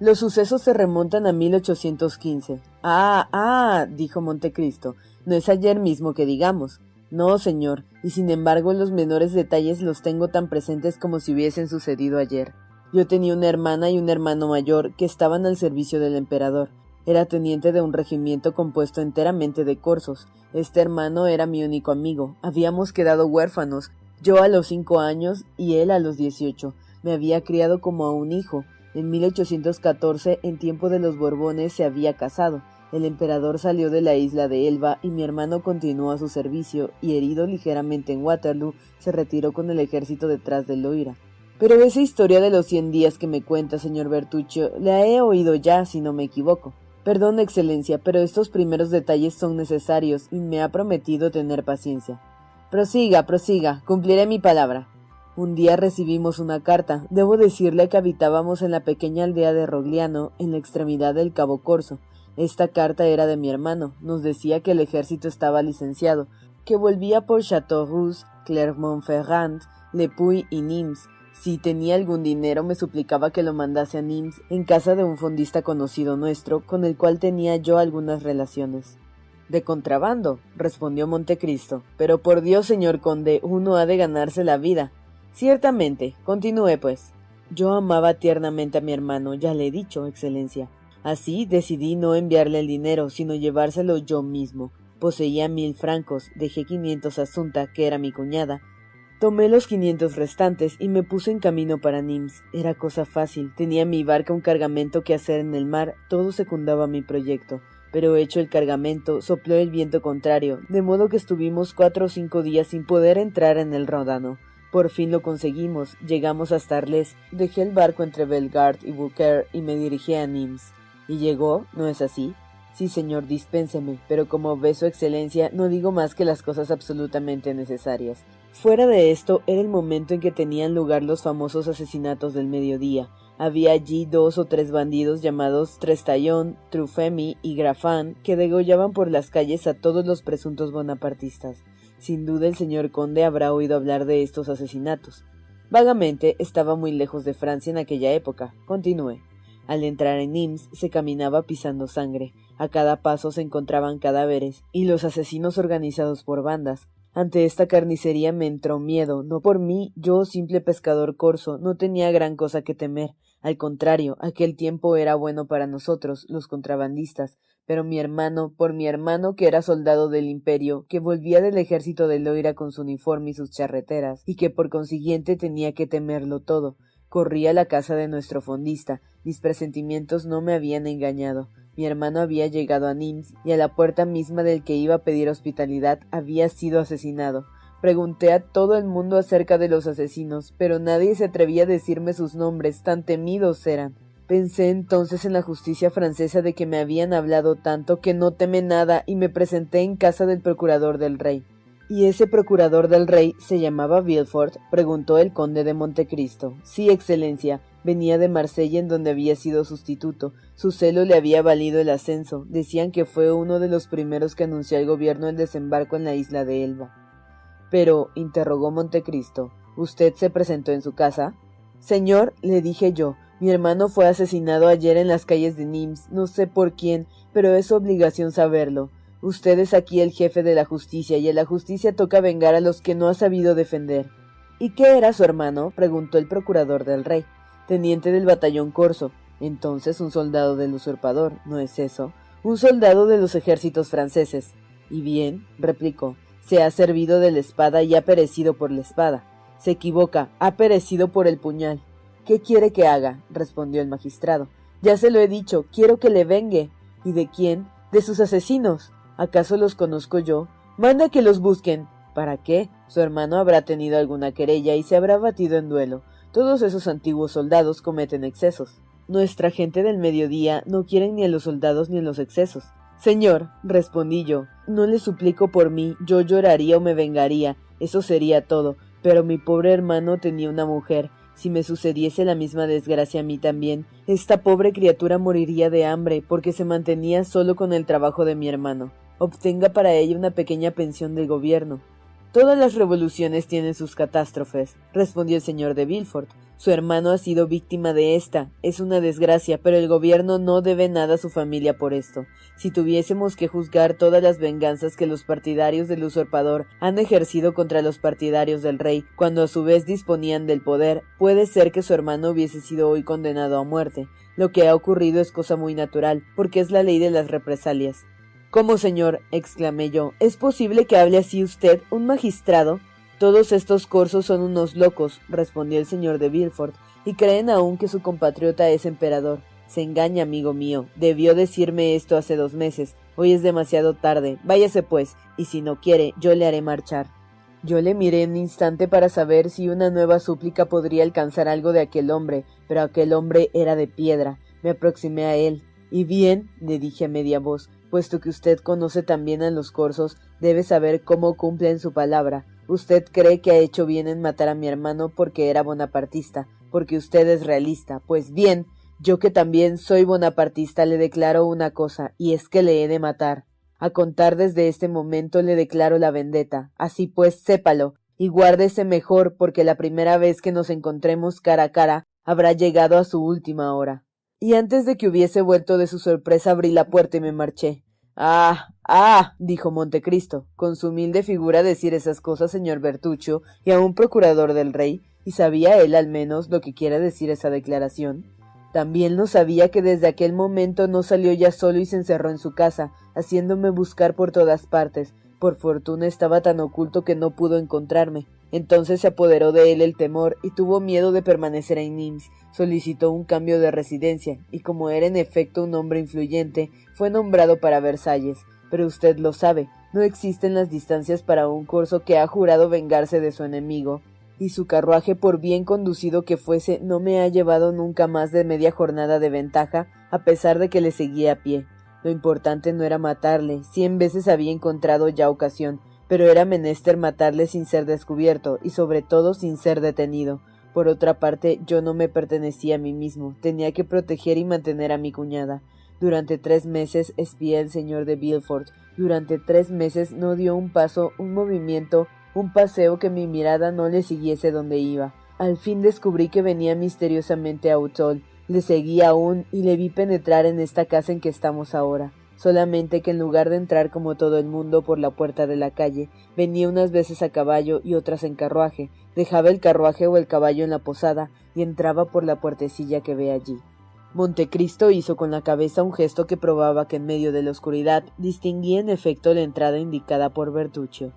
[0.00, 2.60] Los sucesos se remontan a 1815.
[2.82, 4.96] Ah, ah, dijo Montecristo.
[5.24, 6.80] No es ayer mismo que digamos.
[7.12, 11.68] No, señor, y sin embargo los menores detalles los tengo tan presentes como si hubiesen
[11.68, 12.52] sucedido ayer.
[12.92, 16.70] Yo tenía una hermana y un hermano mayor que estaban al servicio del emperador.
[17.06, 20.26] Era teniente de un regimiento compuesto enteramente de corsos.
[20.52, 22.36] Este hermano era mi único amigo.
[22.42, 26.74] Habíamos quedado huérfanos, yo a los cinco años y él a los dieciocho.
[27.02, 28.64] Me había criado como a un hijo.
[28.94, 32.62] En 1814, en tiempo de los Borbones, se había casado.
[32.92, 36.90] El emperador salió de la isla de Elba y mi hermano continuó a su servicio
[37.00, 41.16] y herido ligeramente en Waterloo, se retiró con el ejército detrás de Loira.
[41.58, 45.54] Pero esa historia de los cien días que me cuenta, señor Bertuccio, la he oído
[45.54, 46.74] ya, si no me equivoco.
[47.02, 52.20] Perdón, Excelencia, pero estos primeros detalles son necesarios y me ha prometido tener paciencia.
[52.72, 54.88] Prosiga, prosiga, cumpliré mi palabra.
[55.36, 57.06] Un día recibimos una carta.
[57.10, 61.58] Debo decirle que habitábamos en la pequeña aldea de Rogliano, en la extremidad del Cabo
[61.58, 61.98] Corso.
[62.38, 63.92] Esta carta era de mi hermano.
[64.00, 66.28] Nos decía que el ejército estaba licenciado,
[66.64, 69.60] que volvía por Châteauroux, Clermont-Ferrand,
[69.92, 71.10] Le Puy y Nimes.
[71.34, 75.18] Si tenía algún dinero me suplicaba que lo mandase a Nimes, en casa de un
[75.18, 78.96] fondista conocido nuestro, con el cual tenía yo algunas relaciones.
[79.52, 81.82] De contrabando, respondió Montecristo.
[81.98, 84.92] Pero por Dios, señor conde, uno ha de ganarse la vida.
[85.34, 87.12] Ciertamente, continúe pues.
[87.50, 90.70] Yo amaba tiernamente a mi hermano, ya le he dicho, Excelencia.
[91.02, 94.72] Así decidí no enviarle el dinero, sino llevárselo yo mismo.
[94.98, 98.62] Poseía mil francos, dejé quinientos a Sunta, que era mi cuñada.
[99.20, 102.42] Tomé los quinientos restantes y me puse en camino para Nims.
[102.54, 106.86] Era cosa fácil, tenía mi barca un cargamento que hacer en el mar, todo secundaba
[106.86, 107.60] mi proyecto.
[107.92, 112.42] Pero hecho el cargamento, sopló el viento contrario, de modo que estuvimos cuatro o cinco
[112.42, 114.38] días sin poder entrar en el Ródano.
[114.72, 119.60] Por fin lo conseguimos, llegamos hasta Arles, dejé el barco entre Belgard y Bouquer y
[119.60, 120.72] me dirigí a Nims.
[121.06, 121.66] ¿Y llegó?
[121.74, 122.34] ¿No es así?
[122.74, 127.52] Sí, señor, dispénseme, pero como ve su excelencia, no digo más que las cosas absolutamente
[127.52, 128.24] necesarias.
[128.52, 133.08] Fuera de esto, era el momento en que tenían lugar los famosos asesinatos del mediodía.
[133.42, 139.30] Había allí dos o tres bandidos llamados Trestallón, Trufemi y Grafán que degollaban por las
[139.30, 141.64] calles a todos los presuntos bonapartistas.
[141.98, 145.24] Sin duda el señor conde habrá oído hablar de estos asesinatos.
[145.70, 148.54] Vagamente estaba muy lejos de Francia en aquella época.
[148.64, 149.18] Continúe.
[149.66, 154.84] Al entrar en Nims se caminaba pisando sangre, a cada paso se encontraban cadáveres y
[154.84, 156.86] los asesinos organizados por bandas.
[157.12, 162.12] Ante esta carnicería me entró miedo, no por mí, yo simple pescador corso, no tenía
[162.12, 163.16] gran cosa que temer.
[163.42, 168.86] Al contrario, aquel tiempo era bueno para nosotros, los contrabandistas, pero mi hermano, por mi
[168.86, 173.30] hermano que era soldado del imperio, que volvía del ejército de Loira con su uniforme
[173.30, 176.76] y sus charreteras, y que por consiguiente tenía que temerlo todo,
[177.12, 179.02] Corrí a la casa de nuestro fondista.
[179.22, 181.50] Mis presentimientos no me habían engañado.
[181.76, 185.04] Mi hermano había llegado a Nims y a la puerta misma del que iba a
[185.04, 187.44] pedir hospitalidad había sido asesinado.
[187.82, 192.12] Pregunté a todo el mundo acerca de los asesinos, pero nadie se atrevía a decirme
[192.12, 193.96] sus nombres, tan temidos eran.
[194.28, 198.62] Pensé entonces en la justicia francesa de que me habían hablado tanto que no teme
[198.62, 201.42] nada y me presenté en casa del procurador del rey.
[201.88, 204.58] ¿Y ese procurador del rey se llamaba Villefort?
[204.70, 206.54] preguntó el conde de Montecristo.
[206.62, 207.62] Sí, excelencia.
[207.82, 210.34] Venía de Marsella en donde había sido sustituto.
[210.54, 212.46] Su celo le había valido el ascenso.
[212.48, 216.14] Decían que fue uno de los primeros que anunció al gobierno el desembarco en la
[216.14, 217.01] isla de Elba.
[217.72, 221.34] Pero, interrogó Montecristo, ¿usted se presentó en su casa?
[221.80, 226.26] Señor, le dije yo, mi hermano fue asesinado ayer en las calles de Nims, no
[226.26, 228.90] sé por quién, pero es obligación saberlo.
[229.22, 232.60] Usted es aquí el jefe de la justicia y a la justicia toca vengar a
[232.60, 234.10] los que no ha sabido defender.
[234.58, 235.72] ¿Y qué era su hermano?
[235.74, 237.24] preguntó el procurador del rey.
[237.68, 239.12] Teniente del batallón corso.
[239.40, 242.12] Entonces un soldado del usurpador, ¿no es eso?
[242.42, 244.52] Un soldado de los ejércitos franceses.
[244.90, 249.24] Y bien, replicó, se ha servido de la espada y ha perecido por la espada.
[249.58, 251.80] Se equivoca, ha perecido por el puñal.
[252.26, 253.22] ¿Qué quiere que haga?
[253.30, 254.48] respondió el magistrado.
[254.82, 256.70] Ya se lo he dicho, quiero que le vengue.
[257.04, 257.68] ¿Y de quién?
[257.92, 258.92] De sus asesinos.
[259.16, 260.48] ¿Acaso los conozco yo?
[260.76, 261.86] Manda que los busquen.
[262.14, 262.68] ¿Para qué?
[262.88, 266.02] Su hermano habrá tenido alguna querella y se habrá batido en duelo.
[266.32, 268.80] Todos esos antiguos soldados cometen excesos.
[269.06, 272.64] Nuestra gente del mediodía no quiere ni a los soldados ni a los excesos.
[273.02, 278.46] Señor, respondí yo, no le suplico por mí, yo lloraría o me vengaría, eso sería
[278.46, 283.24] todo, pero mi pobre hermano tenía una mujer, si me sucediese la misma desgracia a
[283.24, 288.24] mí también, esta pobre criatura moriría de hambre porque se mantenía solo con el trabajo
[288.24, 288.92] de mi hermano.
[289.18, 291.80] Obtenga para ella una pequeña pensión del gobierno.
[292.32, 296.30] Todas las revoluciones tienen sus catástrofes, respondió el señor de Villefort.
[296.56, 298.50] Su hermano ha sido víctima de esta.
[298.62, 302.24] Es una desgracia, pero el gobierno no debe nada a su familia por esto.
[302.56, 307.82] Si tuviésemos que juzgar todas las venganzas que los partidarios del usurpador han ejercido contra
[307.82, 311.92] los partidarios del rey, cuando a su vez disponían del poder, puede ser que su
[311.92, 314.08] hermano hubiese sido hoy condenado a muerte.
[314.36, 318.06] Lo que ha ocurrido es cosa muy natural, porque es la ley de las represalias.
[318.52, 319.20] ¿Cómo, señor?
[319.30, 320.12] exclamé yo.
[320.20, 322.80] ¿Es posible que hable así usted, un magistrado?
[323.18, 326.74] Todos estos corsos son unos locos, respondió el señor de Villefort,
[327.06, 329.38] y creen aún que su compatriota es emperador.
[329.68, 330.84] Se engaña, amigo mío.
[330.96, 332.94] Debió decirme esto hace dos meses.
[333.16, 334.36] Hoy es demasiado tarde.
[334.44, 337.06] Váyase, pues, y si no quiere, yo le haré marchar.
[337.62, 341.80] Yo le miré un instante para saber si una nueva súplica podría alcanzar algo de
[341.80, 344.38] aquel hombre, pero aquel hombre era de piedra.
[344.62, 345.62] Me aproximé a él.
[345.90, 350.16] Y bien, le dije a media voz, puesto que usted conoce también a los corsos,
[350.40, 352.46] debe saber cómo cumplen su palabra.
[352.66, 356.96] Usted cree que ha hecho bien en matar a mi hermano porque era bonapartista, porque
[356.96, 358.00] usted es realista.
[358.06, 358.64] Pues bien,
[358.98, 362.98] yo que también soy bonapartista le declaro una cosa, y es que le he de
[362.98, 363.44] matar.
[363.78, 366.72] A contar desde este momento le declaro la vendetta.
[366.78, 371.72] Así pues, sépalo, y guárdese mejor, porque la primera vez que nos encontremos cara a
[371.72, 374.02] cara habrá llegado a su última hora.
[374.42, 377.84] Y antes de que hubiese vuelto de su sorpresa abrí la puerta y me marché.
[378.16, 383.78] Ah, ah, dijo Montecristo, con su humilde figura decir esas cosas, señor Bertuccio, y a
[383.78, 388.24] un procurador del rey, y sabía él al menos lo que quiere decir esa declaración.
[388.72, 392.38] También lo sabía que desde aquel momento no salió ya solo y se encerró en
[392.38, 395.14] su casa, haciéndome buscar por todas partes.
[395.38, 398.26] Por fortuna estaba tan oculto que no pudo encontrarme.
[398.52, 403.10] Entonces se apoderó de él el temor y tuvo miedo de permanecer en Nimes, solicitó
[403.10, 407.80] un cambio de residencia y como era en efecto un hombre influyente, fue nombrado para
[407.80, 408.38] Versalles.
[408.70, 413.20] Pero usted lo sabe, no existen las distancias para un corso que ha jurado vengarse
[413.20, 414.02] de su enemigo,
[414.38, 418.44] y su carruaje, por bien conducido que fuese, no me ha llevado nunca más de
[418.44, 421.66] media jornada de ventaja, a pesar de que le seguía a pie.
[422.02, 425.80] Lo importante no era matarle, cien veces había encontrado ya ocasión,
[426.12, 430.42] pero era menester matarle sin ser descubierto, y sobre todo sin ser detenido.
[430.74, 434.92] Por otra parte, yo no me pertenecía a mí mismo, tenía que proteger y mantener
[434.92, 435.62] a mi cuñada.
[436.02, 438.68] Durante tres meses espié al señor de Villefort.
[438.98, 443.88] Durante tres meses no dio un paso, un movimiento, un paseo que mi mirada no
[443.88, 445.14] le siguiese donde iba.
[445.38, 448.22] Al fin descubrí que venía misteriosamente a Utol.
[448.48, 453.02] Le seguí aún y le vi penetrar en esta casa en que estamos ahora solamente
[453.02, 456.08] que en lugar de entrar como todo el mundo por la puerta de la calle,
[456.36, 460.64] venía unas veces a caballo y otras en carruaje, dejaba el carruaje o el caballo
[460.64, 463.58] en la posada y entraba por la puertecilla que ve allí.
[464.12, 468.02] Montecristo hizo con la cabeza un gesto que probaba que en medio de la oscuridad
[468.18, 471.12] distinguía en efecto la entrada indicada por Bertuccio.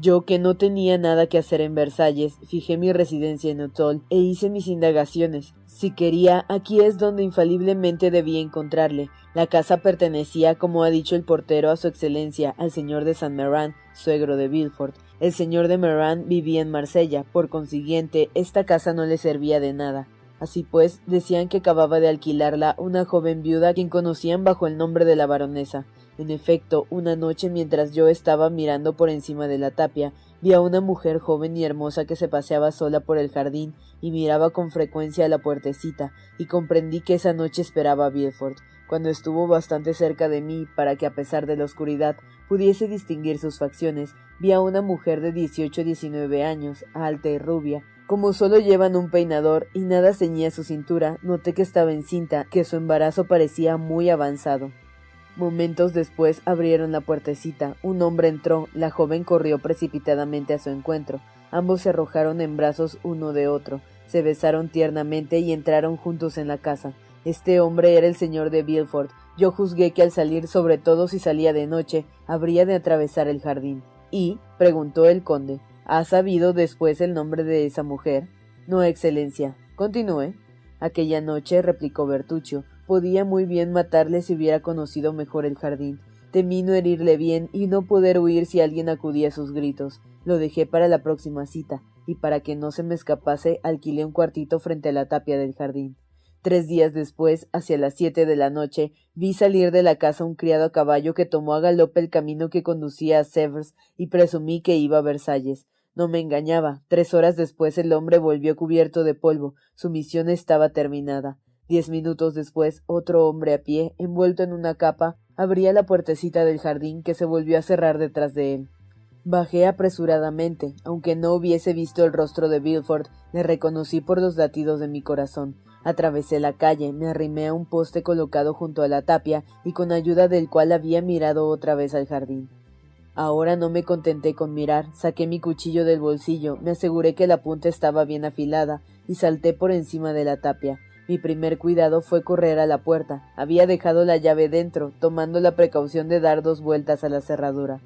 [0.00, 4.16] Yo, que no tenía nada que hacer en Versalles, fijé mi residencia en Otol e
[4.16, 5.52] hice mis indagaciones.
[5.66, 9.10] Si quería, aquí es donde infaliblemente debía encontrarle.
[9.34, 13.36] La casa pertenecía, como ha dicho el portero, a su excelencia, al señor de San
[13.36, 14.96] Meran, suegro de Villefort.
[15.20, 19.74] El señor de Meran vivía en Marsella, por consiguiente, esta casa no le servía de
[19.74, 20.08] nada.
[20.40, 25.04] Así pues, decían que acababa de alquilarla una joven viuda quien conocían bajo el nombre
[25.04, 25.84] de la baronesa.
[26.16, 30.60] En efecto, una noche mientras yo estaba mirando por encima de la tapia, vi a
[30.60, 34.70] una mujer joven y hermosa que se paseaba sola por el jardín y miraba con
[34.70, 39.94] frecuencia a la puertecita, y comprendí que esa noche esperaba a Villefort, cuando estuvo bastante
[39.94, 42.16] cerca de mí para que a pesar de la oscuridad
[42.48, 47.84] pudiese distinguir sus facciones, vi a una mujer de dieciocho diecinueve años, alta y rubia,
[48.10, 52.64] como solo llevan un peinador y nada ceñía su cintura, noté que estaba encinta, que
[52.64, 54.72] su embarazo parecía muy avanzado.
[55.36, 61.20] Momentos después abrieron la puertecita, un hombre entró, la joven corrió precipitadamente a su encuentro,
[61.52, 66.48] ambos se arrojaron en brazos uno de otro, se besaron tiernamente y entraron juntos en
[66.48, 66.94] la casa.
[67.24, 69.12] Este hombre era el señor de Villefort.
[69.38, 73.40] Yo juzgué que al salir, sobre todo si salía de noche, habría de atravesar el
[73.40, 73.84] jardín.
[74.10, 75.60] Y, preguntó el conde,
[75.90, 78.28] ¿ha sabido después el nombre de esa mujer?
[78.68, 79.56] No, excelencia.
[79.74, 80.34] Continúe.
[80.78, 86.00] Aquella noche, replicó Bertuccio, Podía muy bien matarle si hubiera conocido mejor el jardín.
[86.32, 90.00] Temí no herirle bien y no poder huir si alguien acudía a sus gritos.
[90.24, 94.10] Lo dejé para la próxima cita, y para que no se me escapase alquilé un
[94.10, 95.96] cuartito frente a la tapia del jardín.
[96.42, 100.34] Tres días después, hacia las siete de la noche, vi salir de la casa un
[100.34, 104.62] criado a caballo que tomó a galope el camino que conducía a Sevres y presumí
[104.62, 105.66] que iba a Versalles.
[105.94, 106.82] No me engañaba.
[106.88, 109.54] Tres horas después el hombre volvió cubierto de polvo.
[109.74, 111.38] Su misión estaba terminada.
[111.68, 116.58] Diez minutos después, otro hombre a pie, envuelto en una capa, abría la puertecita del
[116.58, 118.68] jardín que se volvió a cerrar detrás de él.
[119.24, 120.74] Bajé apresuradamente.
[120.84, 125.02] Aunque no hubiese visto el rostro de Bilford, le reconocí por los latidos de mi
[125.02, 125.56] corazón.
[125.84, 129.92] Atravesé la calle, me arrimé a un poste colocado junto a la tapia y con
[129.92, 132.48] ayuda del cual había mirado otra vez al jardín.
[133.22, 137.42] Ahora no me contenté con mirar, saqué mi cuchillo del bolsillo, me aseguré que la
[137.42, 140.78] punta estaba bien afilada y salté por encima de la tapia.
[141.06, 143.30] Mi primer cuidado fue correr a la puerta.
[143.36, 147.82] Había dejado la llave dentro, tomando la precaución de dar dos vueltas a la cerradura.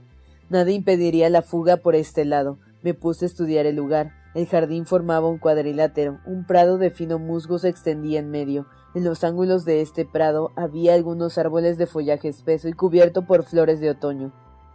[0.50, 2.58] Nada impediría la fuga por este lado.
[2.84, 4.12] Me puse a estudiar el lugar.
[4.36, 8.66] El jardín formaba un cuadrilátero, un prado de fino musgo se extendía en medio.
[8.94, 13.42] En los ángulos de este prado había algunos árboles de follaje espeso y cubierto por
[13.42, 14.32] flores de otoño.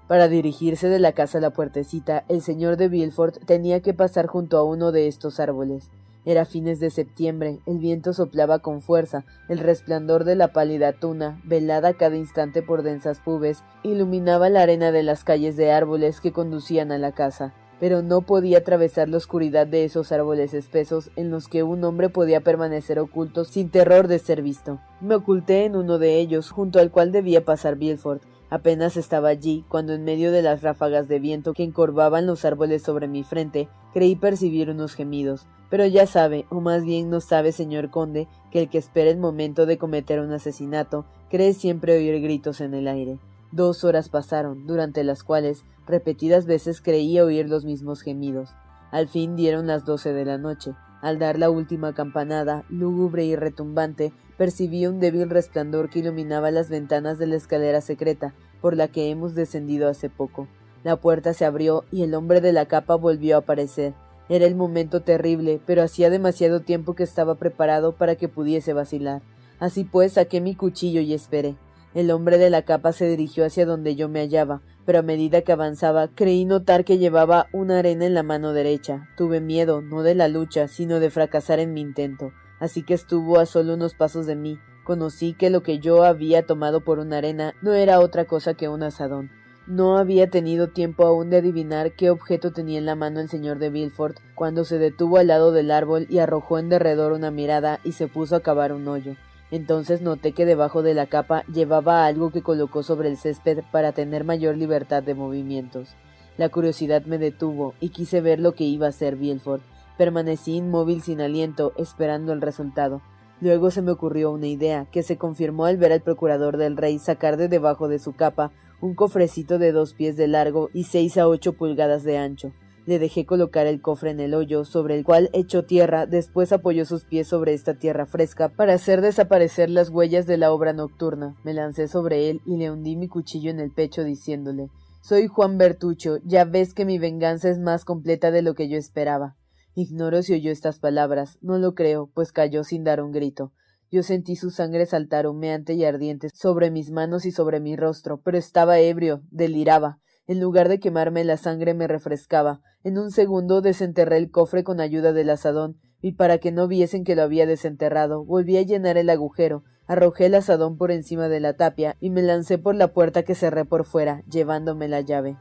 [0.09, 4.25] Para dirigirse de la casa a la puertecita, el señor de Villefort tenía que pasar
[4.25, 5.91] junto a uno de estos árboles.
[6.25, 11.39] Era fines de septiembre, el viento soplaba con fuerza, el resplandor de la pálida tuna,
[11.45, 16.31] velada cada instante por densas pubes, iluminaba la arena de las calles de árboles que
[16.31, 21.31] conducían a la casa pero no podía atravesar la oscuridad de esos árboles espesos en
[21.31, 24.79] los que un hombre podía permanecer oculto sin terror de ser visto.
[25.01, 28.21] Me oculté en uno de ellos, junto al cual debía pasar Bilford.
[28.49, 32.81] Apenas estaba allí cuando en medio de las ráfagas de viento que encorvaban los árboles
[32.81, 35.47] sobre mi frente, creí percibir unos gemidos.
[35.69, 39.19] Pero ya sabe, o más bien no sabe, señor conde, que el que espera el
[39.19, 43.19] momento de cometer un asesinato cree siempre oír gritos en el aire.
[43.51, 48.51] Dos horas pasaron, durante las cuales repetidas veces creí oír los mismos gemidos.
[48.91, 50.73] Al fin dieron las doce de la noche.
[51.01, 56.69] Al dar la última campanada, lúgubre y retumbante, percibí un débil resplandor que iluminaba las
[56.69, 60.47] ventanas de la escalera secreta por la que hemos descendido hace poco.
[60.83, 63.93] La puerta se abrió y el hombre de la capa volvió a aparecer.
[64.29, 69.21] Era el momento terrible, pero hacía demasiado tiempo que estaba preparado para que pudiese vacilar.
[69.59, 71.55] Así pues saqué mi cuchillo y esperé.
[71.93, 75.43] El hombre de la capa se dirigió hacia donde yo me hallaba, pero a medida
[75.43, 79.07] que avanzaba creí notar que llevaba una arena en la mano derecha.
[79.15, 83.37] Tuve miedo, no de la lucha, sino de fracasar en mi intento, así que estuvo
[83.37, 84.57] a solo unos pasos de mí.
[84.83, 88.67] Conocí que lo que yo había tomado por una arena no era otra cosa que
[88.67, 89.29] un asadón.
[89.67, 93.59] No había tenido tiempo aún de adivinar qué objeto tenía en la mano el señor
[93.59, 97.79] de Villefort cuando se detuvo al lado del árbol y arrojó en derredor una mirada
[97.83, 99.15] y se puso a cavar un hoyo.
[99.51, 103.91] Entonces noté que debajo de la capa llevaba algo que colocó sobre el césped para
[103.91, 105.95] tener mayor libertad de movimientos.
[106.37, 109.61] La curiosidad me detuvo y quise ver lo que iba a hacer Bielford.
[109.97, 113.01] Permanecí inmóvil sin aliento, esperando el resultado.
[113.41, 116.99] Luego se me ocurrió una idea, que se confirmó al ver al procurador del rey
[116.99, 121.17] sacar de debajo de su capa un cofrecito de dos pies de largo y seis
[121.17, 122.53] a ocho pulgadas de ancho.
[122.89, 126.85] Le dejé colocar el cofre en el hoyo, sobre el cual echó tierra, después apoyó
[126.85, 131.35] sus pies sobre esta tierra fresca para hacer desaparecer las huellas de la obra nocturna.
[131.43, 134.71] Me lancé sobre él y le hundí mi cuchillo en el pecho diciéndole
[135.03, 138.77] Soy Juan Bertucho, ya ves que mi venganza es más completa de lo que yo
[138.79, 139.35] esperaba.
[139.75, 143.53] Ignoro si oyó estas palabras, no lo creo, pues cayó sin dar un grito.
[143.91, 148.19] Yo sentí su sangre saltar humeante y ardiente sobre mis manos y sobre mi rostro,
[148.23, 149.99] pero estaba ebrio, deliraba.
[150.29, 152.61] En lugar de quemarme la sangre me refrescaba.
[152.83, 157.03] En un segundo desenterré el cofre con ayuda del asadón, y para que no viesen
[157.03, 161.39] que lo había desenterrado, volví a llenar el agujero, arrojé el asadón por encima de
[161.39, 165.35] la tapia y me lancé por la puerta que cerré por fuera, llevándome la llave.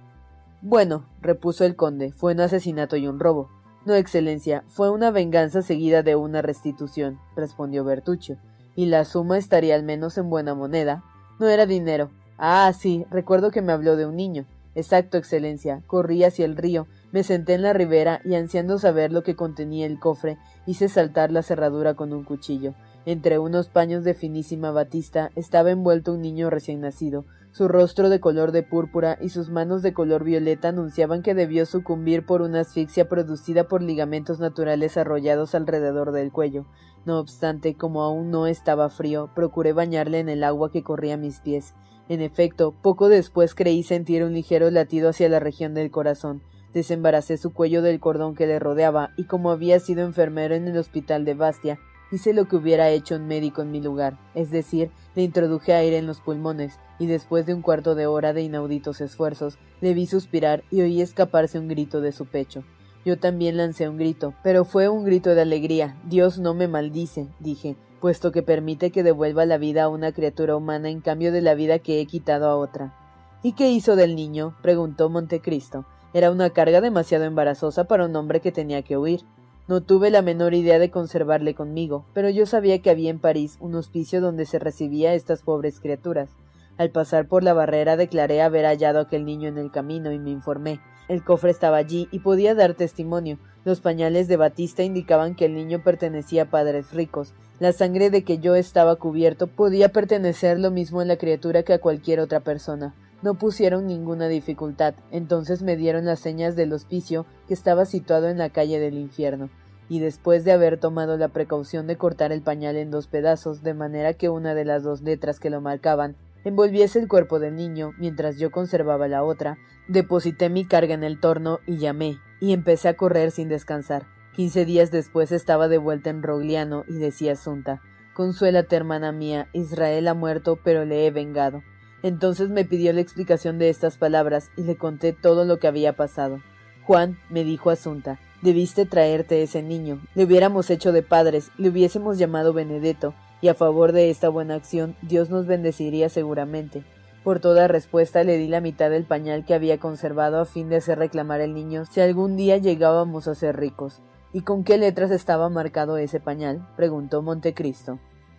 [0.62, 3.50] Bueno, repuso el conde, fue un asesinato y un robo.
[3.84, 8.38] No, Excelencia, fue una venganza seguida de una restitución, respondió Bertuccio.
[8.74, 11.04] Y la suma estaría al menos en buena moneda.
[11.38, 12.08] No era dinero.
[12.38, 14.46] Ah, sí, recuerdo que me habló de un niño.
[14.78, 15.82] Exacto, Excelencia.
[15.88, 19.86] Corrí hacia el río, me senté en la ribera y ansiando saber lo que contenía
[19.86, 22.74] el cofre, hice saltar la cerradura con un cuchillo.
[23.04, 27.24] Entre unos paños de finísima batista estaba envuelto un niño recién nacido.
[27.50, 31.66] Su rostro de color de púrpura y sus manos de color violeta anunciaban que debió
[31.66, 36.66] sucumbir por una asfixia producida por ligamentos naturales arrollados alrededor del cuello.
[37.04, 41.16] No obstante, como aún no estaba frío, procuré bañarle en el agua que corría a
[41.16, 41.74] mis pies.
[42.08, 46.40] En efecto, poco después creí sentir un ligero latido hacia la región del corazón.
[46.72, 50.78] Desembaracé su cuello del cordón que le rodeaba, y como había sido enfermero en el
[50.78, 51.78] hospital de Bastia,
[52.10, 55.98] hice lo que hubiera hecho un médico en mi lugar, es decir, le introduje aire
[55.98, 60.06] en los pulmones, y después de un cuarto de hora de inauditos esfuerzos, le vi
[60.06, 62.64] suspirar y oí escaparse un grito de su pecho.
[63.04, 65.96] Yo también lancé un grito, pero fue un grito de alegría.
[66.04, 67.76] Dios no me maldice, dije.
[67.98, 71.54] Puesto que permite que devuelva la vida a una criatura humana en cambio de la
[71.54, 72.94] vida que he quitado a otra.
[73.42, 74.56] ¿Y qué hizo del niño?
[74.62, 75.84] preguntó Montecristo.
[76.14, 79.20] Era una carga demasiado embarazosa para un hombre que tenía que huir.
[79.68, 83.58] No tuve la menor idea de conservarle conmigo, pero yo sabía que había en París
[83.60, 86.30] un hospicio donde se recibía a estas pobres criaturas.
[86.78, 90.30] Al pasar por la barrera declaré haber hallado aquel niño en el camino y me
[90.30, 90.80] informé.
[91.08, 93.38] El cofre estaba allí y podía dar testimonio.
[93.64, 97.34] Los pañales de Batista indicaban que el niño pertenecía a padres ricos.
[97.58, 101.72] La sangre de que yo estaba cubierto podía pertenecer lo mismo a la criatura que
[101.72, 102.94] a cualquier otra persona.
[103.20, 108.38] No pusieron ninguna dificultad, entonces me dieron las señas del hospicio que estaba situado en
[108.38, 109.50] la calle del infierno,
[109.88, 113.74] y después de haber tomado la precaución de cortar el pañal en dos pedazos, de
[113.74, 116.14] manera que una de las dos letras que lo marcaban
[116.44, 119.58] envolviese el cuerpo del niño mientras yo conservaba la otra,
[119.88, 124.06] deposité mi carga en el torno y llamé, y empecé a correr sin descansar.
[124.34, 127.82] Quince días después estaba de vuelta en Rogliano y decía Asunta
[128.14, 131.62] Consuélate, hermana mía, Israel ha muerto, pero le he vengado.
[132.02, 135.94] Entonces me pidió la explicación de estas palabras y le conté todo lo que había
[135.94, 136.40] pasado.
[136.82, 140.00] Juan, me dijo Asunta, debiste traerte ese niño.
[140.16, 144.54] Le hubiéramos hecho de padres, le hubiésemos llamado Benedetto, y a favor de esta buena
[144.54, 146.84] acción Dios nos bendeciría seguramente.
[147.24, 150.76] Por toda respuesta le di la mitad del pañal que había conservado a fin de
[150.76, 154.00] hacer reclamar el niño si algún día llegábamos a ser ricos.
[154.32, 156.66] ¿Y con qué letras estaba marcado ese pañal?
[156.76, 157.98] preguntó Montecristo.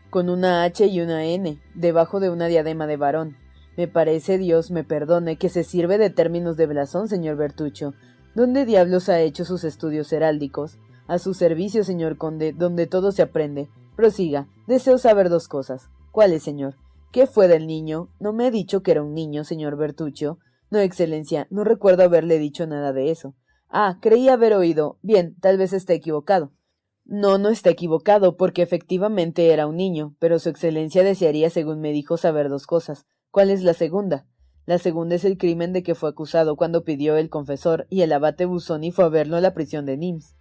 [0.10, 3.38] Con una H y una N, debajo de una diadema de varón.
[3.78, 7.94] Me parece, Dios me perdone, que se sirve de términos de blasón, señor Bertucho.
[8.36, 10.78] ¿Dónde diablos ha hecho sus estudios heráldicos?
[11.08, 13.70] A su servicio, señor conde, donde todo se aprende.
[14.00, 14.48] Prosiga.
[14.66, 15.90] Deseo saber dos cosas.
[16.14, 16.78] ¿Cuáles, señor?
[17.12, 18.08] ¿Qué fue del niño?
[18.22, 20.40] No me ha dicho que era un niño, señor Bertuccio.
[20.72, 23.36] No, excelencia, no recuerdo haberle dicho nada de eso.
[23.68, 25.00] Ah, creí haber oído.
[25.02, 26.54] Bien, tal vez esté equivocado.
[27.04, 31.92] No, no está equivocado, porque efectivamente era un niño, pero su excelencia desearía, según me
[31.92, 33.06] dijo, saber dos cosas.
[33.32, 34.26] ¿Cuál es la segunda?
[34.66, 38.14] La segunda es el crimen de que fue acusado cuando pidió el confesor y el
[38.14, 40.38] abate Busoni fue a verlo a la prisión de Nims.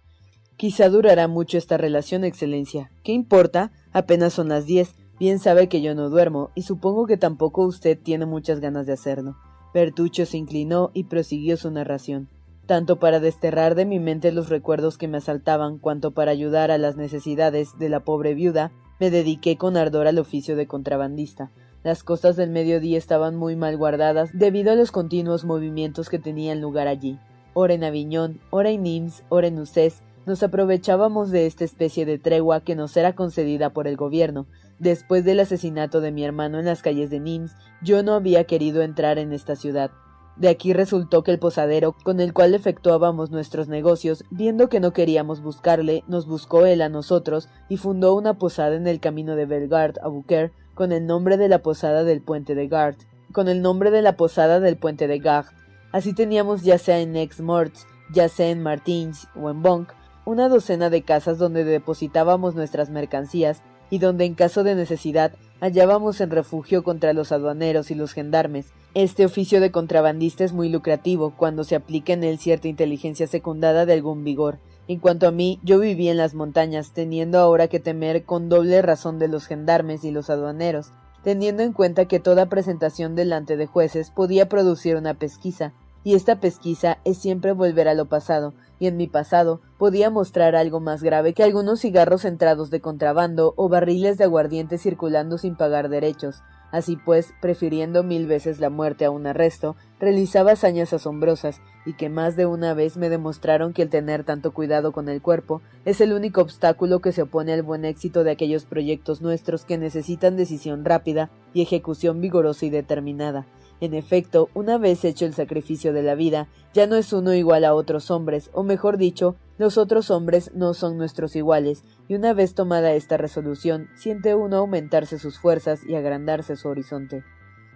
[0.59, 2.91] Quizá durará mucho esta relación, Excelencia.
[3.01, 3.71] ¿Qué importa?
[3.93, 4.93] Apenas son las diez.
[5.17, 8.91] Bien sabe que yo no duermo, y supongo que tampoco usted tiene muchas ganas de
[8.91, 9.37] hacerlo.
[9.73, 12.27] Bertuccio se inclinó y prosiguió su narración.
[12.65, 16.77] Tanto para desterrar de mi mente los recuerdos que me asaltaban, cuanto para ayudar a
[16.77, 21.51] las necesidades de la pobre viuda, me dediqué con ardor al oficio de contrabandista.
[21.85, 26.59] Las costas del mediodía estaban muy mal guardadas debido a los continuos movimientos que tenían
[26.59, 27.17] lugar allí.
[27.53, 32.19] Ora en Aviñón, ora en Nimes, ora en Ucés, nos aprovechábamos de esta especie de
[32.19, 34.45] tregua que nos era concedida por el gobierno.
[34.77, 38.83] Después del asesinato de mi hermano en las calles de Nimes, yo no había querido
[38.83, 39.89] entrar en esta ciudad.
[40.37, 44.93] De aquí resultó que el posadero con el cual efectuábamos nuestros negocios, viendo que no
[44.93, 49.47] queríamos buscarle, nos buscó él a nosotros y fundó una posada en el camino de
[49.47, 52.97] Bellegarde a Bouquer con el nombre de la posada del puente de Gard,
[53.33, 55.47] con el nombre de la posada del puente de Gard.
[55.91, 59.89] Así teníamos ya sea en Aix-Morts, ya sea en Martins o en Bonk,
[60.29, 66.21] una docena de casas donde depositábamos nuestras mercancías y donde en caso de necesidad hallábamos
[66.21, 68.67] en refugio contra los aduaneros y los gendarmes.
[68.93, 73.87] Este oficio de contrabandista es muy lucrativo cuando se aplica en él cierta inteligencia secundada
[73.87, 77.79] de algún vigor, en cuanto a mí, yo viví en las montañas, teniendo ahora que
[77.79, 82.49] temer con doble razón de los gendarmes y los aduaneros, teniendo en cuenta que toda
[82.49, 85.73] presentación delante de jueces podía producir una pesquisa,
[86.03, 90.55] y esta pesquisa es siempre volver a lo pasado, y en mi pasado podía mostrar
[90.55, 95.55] algo más grave que algunos cigarros entrados de contrabando o barriles de aguardiente circulando sin
[95.55, 96.41] pagar derechos,
[96.71, 102.09] Así pues, prefiriendo mil veces la muerte a un arresto, realizaba hazañas asombrosas, y que
[102.09, 105.99] más de una vez me demostraron que el tener tanto cuidado con el cuerpo es
[105.99, 110.37] el único obstáculo que se opone al buen éxito de aquellos proyectos nuestros que necesitan
[110.37, 113.47] decisión rápida y ejecución vigorosa y determinada.
[113.81, 117.63] En efecto, una vez hecho el sacrificio de la vida, ya no es uno igual
[117.63, 122.33] a otros hombres, o mejor dicho, los otros hombres no son nuestros iguales, y una
[122.33, 127.23] vez tomada esta resolución, siente uno aumentarse sus fuerzas y agrandarse su horizonte.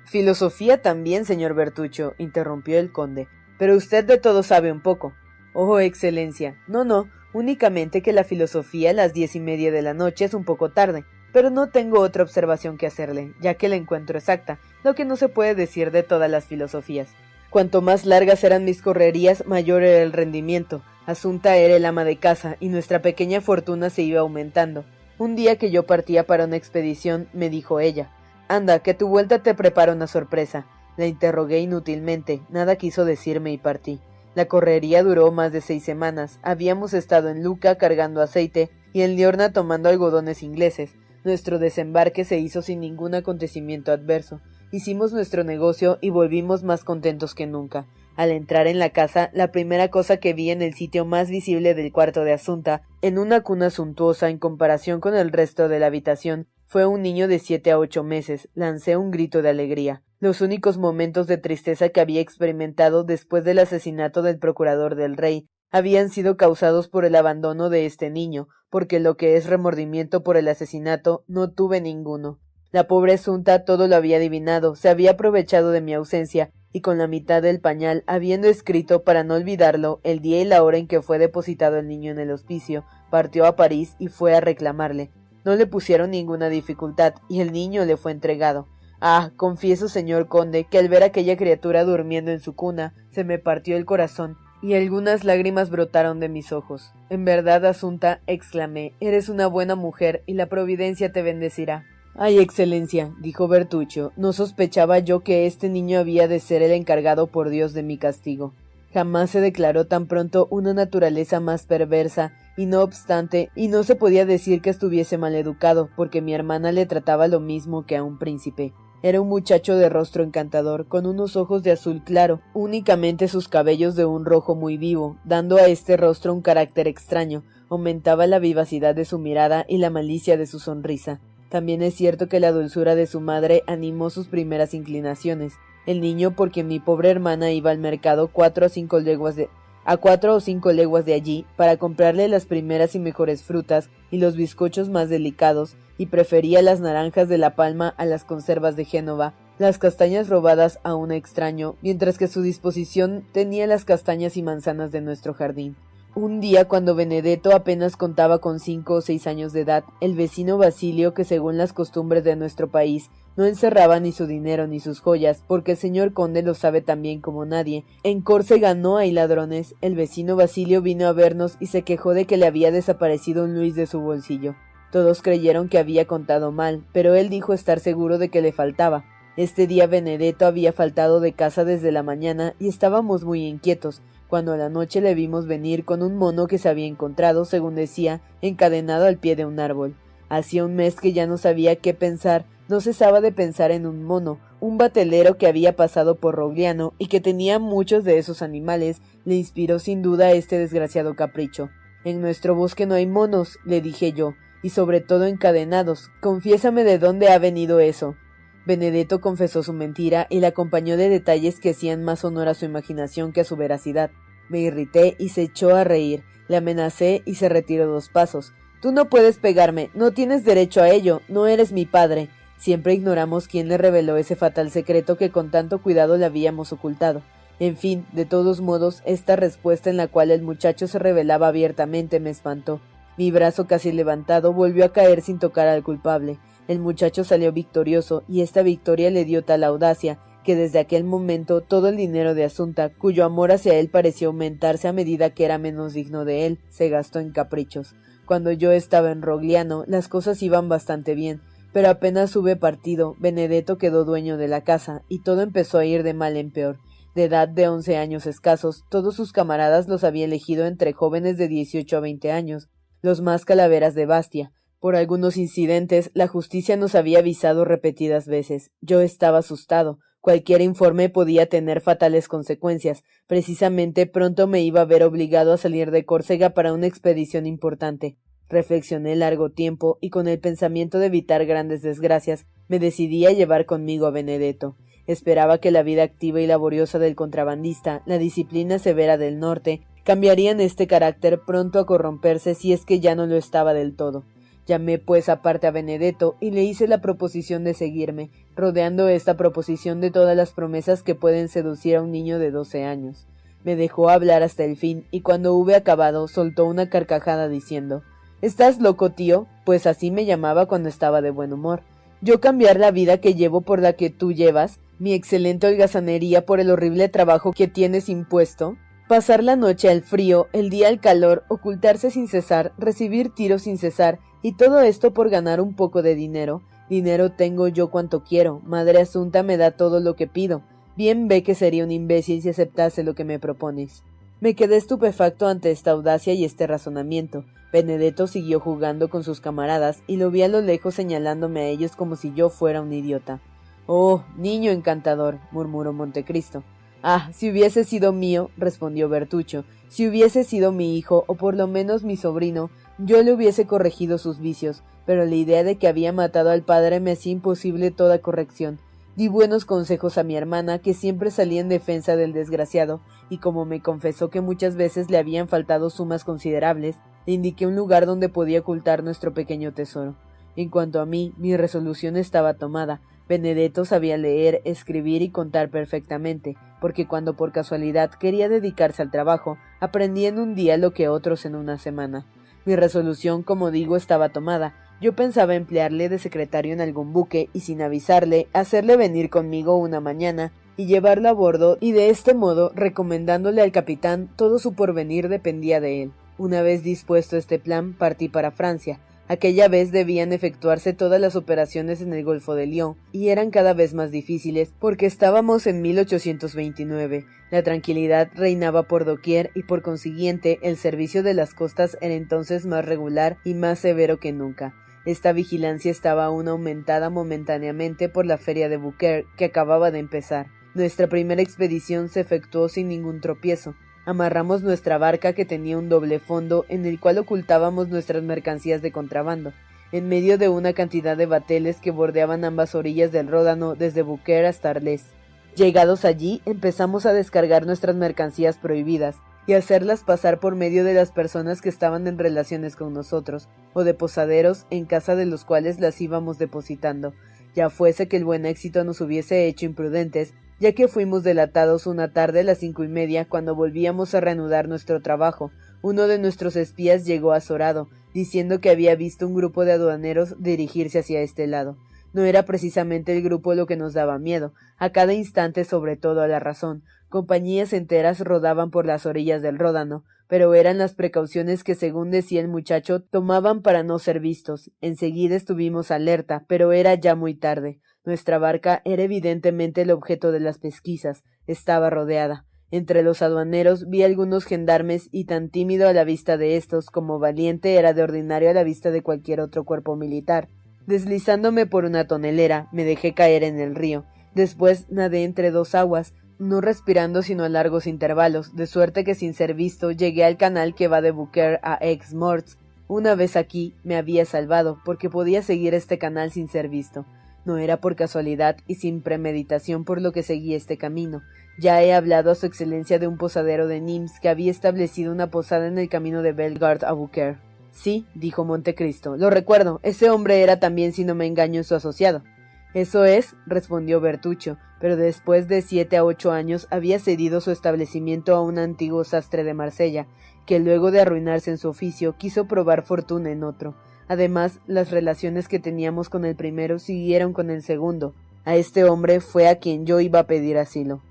[0.06, 3.28] Filosofía también, señor Bertucho, interrumpió el conde,
[3.58, 5.14] pero usted de todo sabe un poco.
[5.54, 6.58] Oh, excelencia.
[6.68, 10.34] No, no, únicamente que la filosofía a las diez y media de la noche es
[10.34, 14.60] un poco tarde, pero no tengo otra observación que hacerle, ya que la encuentro exacta,
[14.84, 17.10] lo que no se puede decir de todas las filosofías.
[17.50, 20.82] Cuanto más largas eran mis correrías, mayor era el rendimiento.
[21.06, 24.86] Asunta era el ama de casa, y nuestra pequeña fortuna se iba aumentando.
[25.18, 28.10] Un día que yo partía para una expedición, me dijo ella
[28.48, 30.66] Anda, que tu vuelta te prepara una sorpresa.
[30.98, 34.00] La interrogué inútilmente, nada quiso decirme y partí.
[34.36, 36.40] La correría duró más de seis semanas.
[36.42, 40.96] Habíamos estado en Luca cargando aceite y en Liorna tomando algodones ingleses.
[41.24, 44.42] Nuestro desembarque se hizo sin ningún acontecimiento adverso.
[44.72, 47.88] Hicimos nuestro negocio y volvimos más contentos que nunca.
[48.16, 51.74] Al entrar en la casa, la primera cosa que vi en el sitio más visible
[51.74, 55.88] del cuarto de Asunta, en una cuna suntuosa en comparación con el resto de la
[55.88, 58.50] habitación, fue un niño de siete a ocho meses.
[58.54, 60.04] Lancé un grito de alegría.
[60.20, 65.48] Los únicos momentos de tristeza que había experimentado después del asesinato del procurador del rey
[65.74, 70.38] habían sido causados por el abandono de este niño, porque lo que es remordimiento por
[70.38, 72.40] el asesinato no tuve ninguno.
[72.72, 77.00] La pobre Asunta todo lo había adivinado, se había aprovechado de mi ausencia y con
[77.00, 80.88] la mitad del pañal, habiendo escrito para no olvidarlo el día y la hora en
[80.88, 85.10] que fue depositado el niño en el hospicio, partió a París y fue a reclamarle.
[85.44, 88.68] No le pusieron ninguna dificultad y el niño le fue entregado.
[89.02, 93.40] Ah, confieso, señor conde, que al ver aquella criatura durmiendo en su cuna, se me
[93.40, 96.94] partió el corazón y algunas lágrimas brotaron de mis ojos.
[97.10, 101.86] En verdad, Asunta, exclamé, eres una buena mujer y la providencia te bendecirá.
[102.16, 107.28] Ay, Excelencia, dijo Bertuccio, no sospechaba yo que este niño había de ser el encargado
[107.28, 108.54] por Dios de mi castigo.
[108.94, 113.96] Jamás se declaró tan pronto una naturaleza más perversa, y no obstante, y no se
[113.96, 118.04] podía decir que estuviese mal educado, porque mi hermana le trataba lo mismo que a
[118.04, 118.72] un príncipe.
[119.06, 123.98] Era un muchacho de rostro encantador, con unos ojos de azul claro, únicamente sus cabellos
[123.98, 128.96] de un rojo muy vivo, dando a este rostro un carácter extraño, aumentaba la vivacidad
[128.96, 131.20] de su mirada y la malicia de su sonrisa.
[131.50, 135.56] También es cierto que la dulzura de su madre animó sus primeras inclinaciones.
[135.86, 139.50] El niño, porque mi pobre hermana iba al mercado cuatro o cinco leguas de
[139.86, 144.18] a cuatro o cinco leguas de allí para comprarle las primeras y mejores frutas y
[144.18, 148.86] los bizcochos más delicados, y prefería las naranjas de la palma a las conservas de
[148.86, 154.42] Génova, las castañas robadas a un extraño, mientras que su disposición tenía las castañas y
[154.42, 155.76] manzanas de nuestro jardín.
[156.16, 160.60] Un día, cuando Benedetto apenas contaba con cinco o seis años de edad, el vecino
[160.60, 165.00] Basilio, que según las costumbres de nuestro país, no encerraba ni su dinero ni sus
[165.00, 167.84] joyas, porque el señor conde lo sabe tan bien como nadie.
[168.04, 169.74] En Córcega no hay ladrones.
[169.82, 173.56] El vecino Basilio vino a vernos y se quejó de que le había desaparecido un
[173.56, 174.54] Luis de su bolsillo.
[174.92, 179.04] Todos creyeron que había contado mal, pero él dijo estar seguro de que le faltaba.
[179.36, 184.54] Este día Benedetto había faltado de casa desde la mañana y estábamos muy inquietos, cuando
[184.54, 188.22] a la noche le vimos venir con un mono que se había encontrado, según decía,
[188.42, 189.96] encadenado al pie de un árbol.
[190.30, 194.04] Hacía un mes que ya no sabía qué pensar, no cesaba de pensar en un
[194.04, 199.02] mono, un batelero que había pasado por Rogliano y que tenía muchos de esos animales,
[199.26, 201.70] le inspiró sin duda este desgraciado capricho.
[202.06, 206.10] En nuestro bosque no hay monos, le dije yo, y sobre todo encadenados.
[206.22, 208.16] Confiésame de dónde ha venido eso.
[208.66, 212.66] Benedetto confesó su mentira y la acompañó de detalles que hacían más honor a su
[212.66, 214.12] imaginación que a su veracidad.
[214.50, 216.24] Me irrité y se echó a reír.
[216.48, 218.54] Le amenacé y se retiró dos pasos.
[218.82, 222.30] Tú no puedes pegarme, no tienes derecho a ello, no eres mi padre.
[222.58, 227.22] Siempre ignoramos quién le reveló ese fatal secreto que con tanto cuidado le habíamos ocultado.
[227.60, 232.20] En fin, de todos modos, esta respuesta en la cual el muchacho se revelaba abiertamente
[232.20, 232.80] me espantó.
[233.18, 236.40] Mi brazo casi levantado volvió a caer sin tocar al culpable.
[236.68, 241.62] El muchacho salió victorioso, y esta victoria le dio tal audacia que desde aquel momento
[241.62, 245.58] todo el dinero de Asunta, cuyo amor hacia él pareció aumentarse a medida que era
[245.58, 247.96] menos digno de él, se gastó en caprichos.
[248.26, 251.42] Cuando yo estaba en Rogliano, las cosas iban bastante bien,
[251.72, 256.04] pero apenas hube partido, Benedetto quedó dueño de la casa, y todo empezó a ir
[256.04, 256.78] de mal en peor.
[257.16, 261.48] De edad de once años escasos, todos sus camaradas los había elegido entre jóvenes de
[261.48, 262.70] dieciocho a veinte años,
[263.02, 264.52] los más calaveras de Bastia,
[264.84, 268.72] por algunos incidentes, la justicia nos había avisado repetidas veces.
[268.82, 270.00] Yo estaba asustado.
[270.20, 273.06] Cualquier informe podía tener fatales consecuencias.
[273.26, 278.18] Precisamente pronto me iba a ver obligado a salir de Córcega para una expedición importante.
[278.50, 283.66] Reflexioné largo tiempo y con el pensamiento de evitar grandes desgracias, me decidí a llevar
[283.66, 284.76] conmigo a Benedetto.
[285.08, 290.60] Esperaba que la vida activa y laboriosa del contrabandista, la disciplina severa del norte, cambiarían
[290.60, 294.26] este carácter pronto a corromperse si es que ya no lo estaba del todo.
[294.66, 300.00] Llamé pues aparte a Benedetto y le hice la proposición de seguirme, rodeando esta proposición
[300.00, 303.28] de todas las promesas que pueden seducir a un niño de doce años.
[303.64, 308.04] Me dejó hablar hasta el fin, y cuando hube acabado soltó una carcajada diciendo
[308.42, 309.48] ¿Estás loco, tío?
[309.66, 311.82] Pues así me llamaba cuando estaba de buen humor.
[312.22, 316.60] Yo cambiar la vida que llevo por la que tú llevas, mi excelente holgazanería por
[316.60, 318.78] el horrible trabajo que tienes impuesto,
[319.14, 323.78] pasar la noche al frío, el día al calor, ocultarse sin cesar, recibir tiros sin
[323.78, 326.64] cesar, y todo esto por ganar un poco de dinero.
[326.90, 328.60] Dinero tengo yo cuanto quiero.
[328.66, 330.64] Madre Asunta me da todo lo que pido.
[330.98, 334.02] Bien ve que sería un imbécil si aceptase lo que me propones.
[334.42, 337.46] Me quedé estupefacto ante esta audacia y este razonamiento.
[337.72, 341.96] Benedetto siguió jugando con sus camaradas y lo vi a lo lejos señalándome a ellos
[341.96, 343.42] como si yo fuera un idiota.
[343.86, 346.64] Oh, niño encantador, murmuró Montecristo.
[347.06, 351.68] Ah, si hubiese sido mío, respondió Bertuccio, si hubiese sido mi hijo, o por lo
[351.68, 356.14] menos mi sobrino, yo le hubiese corregido sus vicios, pero la idea de que había
[356.14, 358.80] matado al padre me hacía imposible toda corrección.
[359.18, 363.66] Di buenos consejos a mi hermana, que siempre salía en defensa del desgraciado, y como
[363.66, 366.96] me confesó que muchas veces le habían faltado sumas considerables,
[367.26, 370.16] le indiqué un lugar donde podía ocultar nuestro pequeño tesoro.
[370.56, 373.02] En cuanto a mí, mi resolución estaba tomada.
[373.28, 379.58] Benedetto sabía leer, escribir y contar perfectamente, porque cuando por casualidad quería dedicarse al trabajo,
[379.80, 382.26] aprendía en un día lo que otros en una semana.
[382.66, 387.62] Mi resolución, como digo, estaba tomada, yo pensaba emplearle de secretario en algún buque y
[387.62, 392.72] sin avisarle, hacerle venir conmigo una mañana y llevarlo a bordo y de este modo,
[392.74, 396.12] recomendándole al capitán, todo su porvenir dependía de él.
[396.38, 399.00] Una vez dispuesto este plan, partí para Francia.
[399.34, 403.74] Aquella vez debían efectuarse todas las operaciones en el Golfo de Lyon, y eran cada
[403.74, 407.26] vez más difíciles, porque estábamos en 1829.
[407.50, 412.68] La tranquilidad reinaba por doquier y por consiguiente el servicio de las costas era entonces
[412.68, 414.76] más regular y más severo que nunca.
[415.04, 420.46] Esta vigilancia estaba aún aumentada momentáneamente por la feria de Bouquer que acababa de empezar.
[420.76, 423.74] Nuestra primera expedición se efectuó sin ningún tropiezo.
[424.06, 428.92] Amarramos nuestra barca que tenía un doble fondo en el cual ocultábamos nuestras mercancías de
[428.92, 429.54] contrabando,
[429.94, 434.46] en medio de una cantidad de bateles que bordeaban ambas orillas del Ródano desde Bouquer
[434.46, 435.06] hasta Arles.
[435.56, 441.12] Llegados allí, empezamos a descargar nuestras mercancías prohibidas, y hacerlas pasar por medio de las
[441.12, 445.80] personas que estaban en relaciones con nosotros, o de posaderos en casa de los cuales
[445.80, 447.14] las íbamos depositando,
[447.56, 450.34] ya fuese que el buen éxito nos hubiese hecho imprudentes,
[450.64, 454.70] ya que fuimos delatados una tarde a las cinco y media cuando volvíamos a reanudar
[454.70, 455.52] nuestro trabajo.
[455.82, 461.00] Uno de nuestros espías llegó azorado, diciendo que había visto un grupo de aduaneros dirigirse
[461.00, 461.76] hacia este lado.
[462.14, 466.22] No era precisamente el grupo lo que nos daba miedo, a cada instante sobre todo
[466.22, 466.84] a la razón,
[467.14, 472.42] Compañías enteras rodaban por las orillas del Ródano, pero eran las precauciones que, según decía
[472.42, 474.72] el muchacho, tomaban para no ser vistos.
[474.82, 477.80] Enseguida estuvimos alerta, pero era ya muy tarde.
[478.06, 481.24] Nuestra barca era evidentemente el objeto de las pesquisas.
[481.48, 482.46] Estaba rodeada.
[482.70, 487.20] Entre los aduaneros vi algunos gendarmes y tan tímido a la vista de estos como
[487.20, 490.50] valiente era de ordinario a la vista de cualquier otro cuerpo militar.
[490.86, 494.04] Deslizándome por una tonelera, me dejé caer en el río.
[494.36, 499.34] Después nadé entre dos aguas, no respirando sino a largos intervalos, de suerte que sin
[499.34, 502.58] ser visto llegué al canal que va de Bouquer a Aix-Morts.
[502.88, 507.06] Una vez aquí me había salvado, porque podía seguir este canal sin ser visto.
[507.46, 511.22] No era por casualidad y sin premeditación por lo que seguí este camino.
[511.60, 515.30] Ya he hablado a su excelencia de un posadero de Nimes que había establecido una
[515.30, 517.38] posada en el camino de Bellegarde a Bouquer.
[517.72, 522.24] Sí, dijo Montecristo, lo recuerdo, ese hombre era también, si no me engaño, su asociado.
[522.74, 528.36] Eso es, respondió Bertuccio, pero después de siete a ocho años había cedido su establecimiento
[528.36, 530.08] a un antiguo sastre de Marsella,
[530.46, 533.76] que luego de arruinarse en su oficio quiso probar fortuna en otro.
[534.08, 538.14] Además, las relaciones que teníamos con el primero siguieron con el segundo.
[538.46, 541.02] A este hombre fue a quien yo iba a pedir asilo.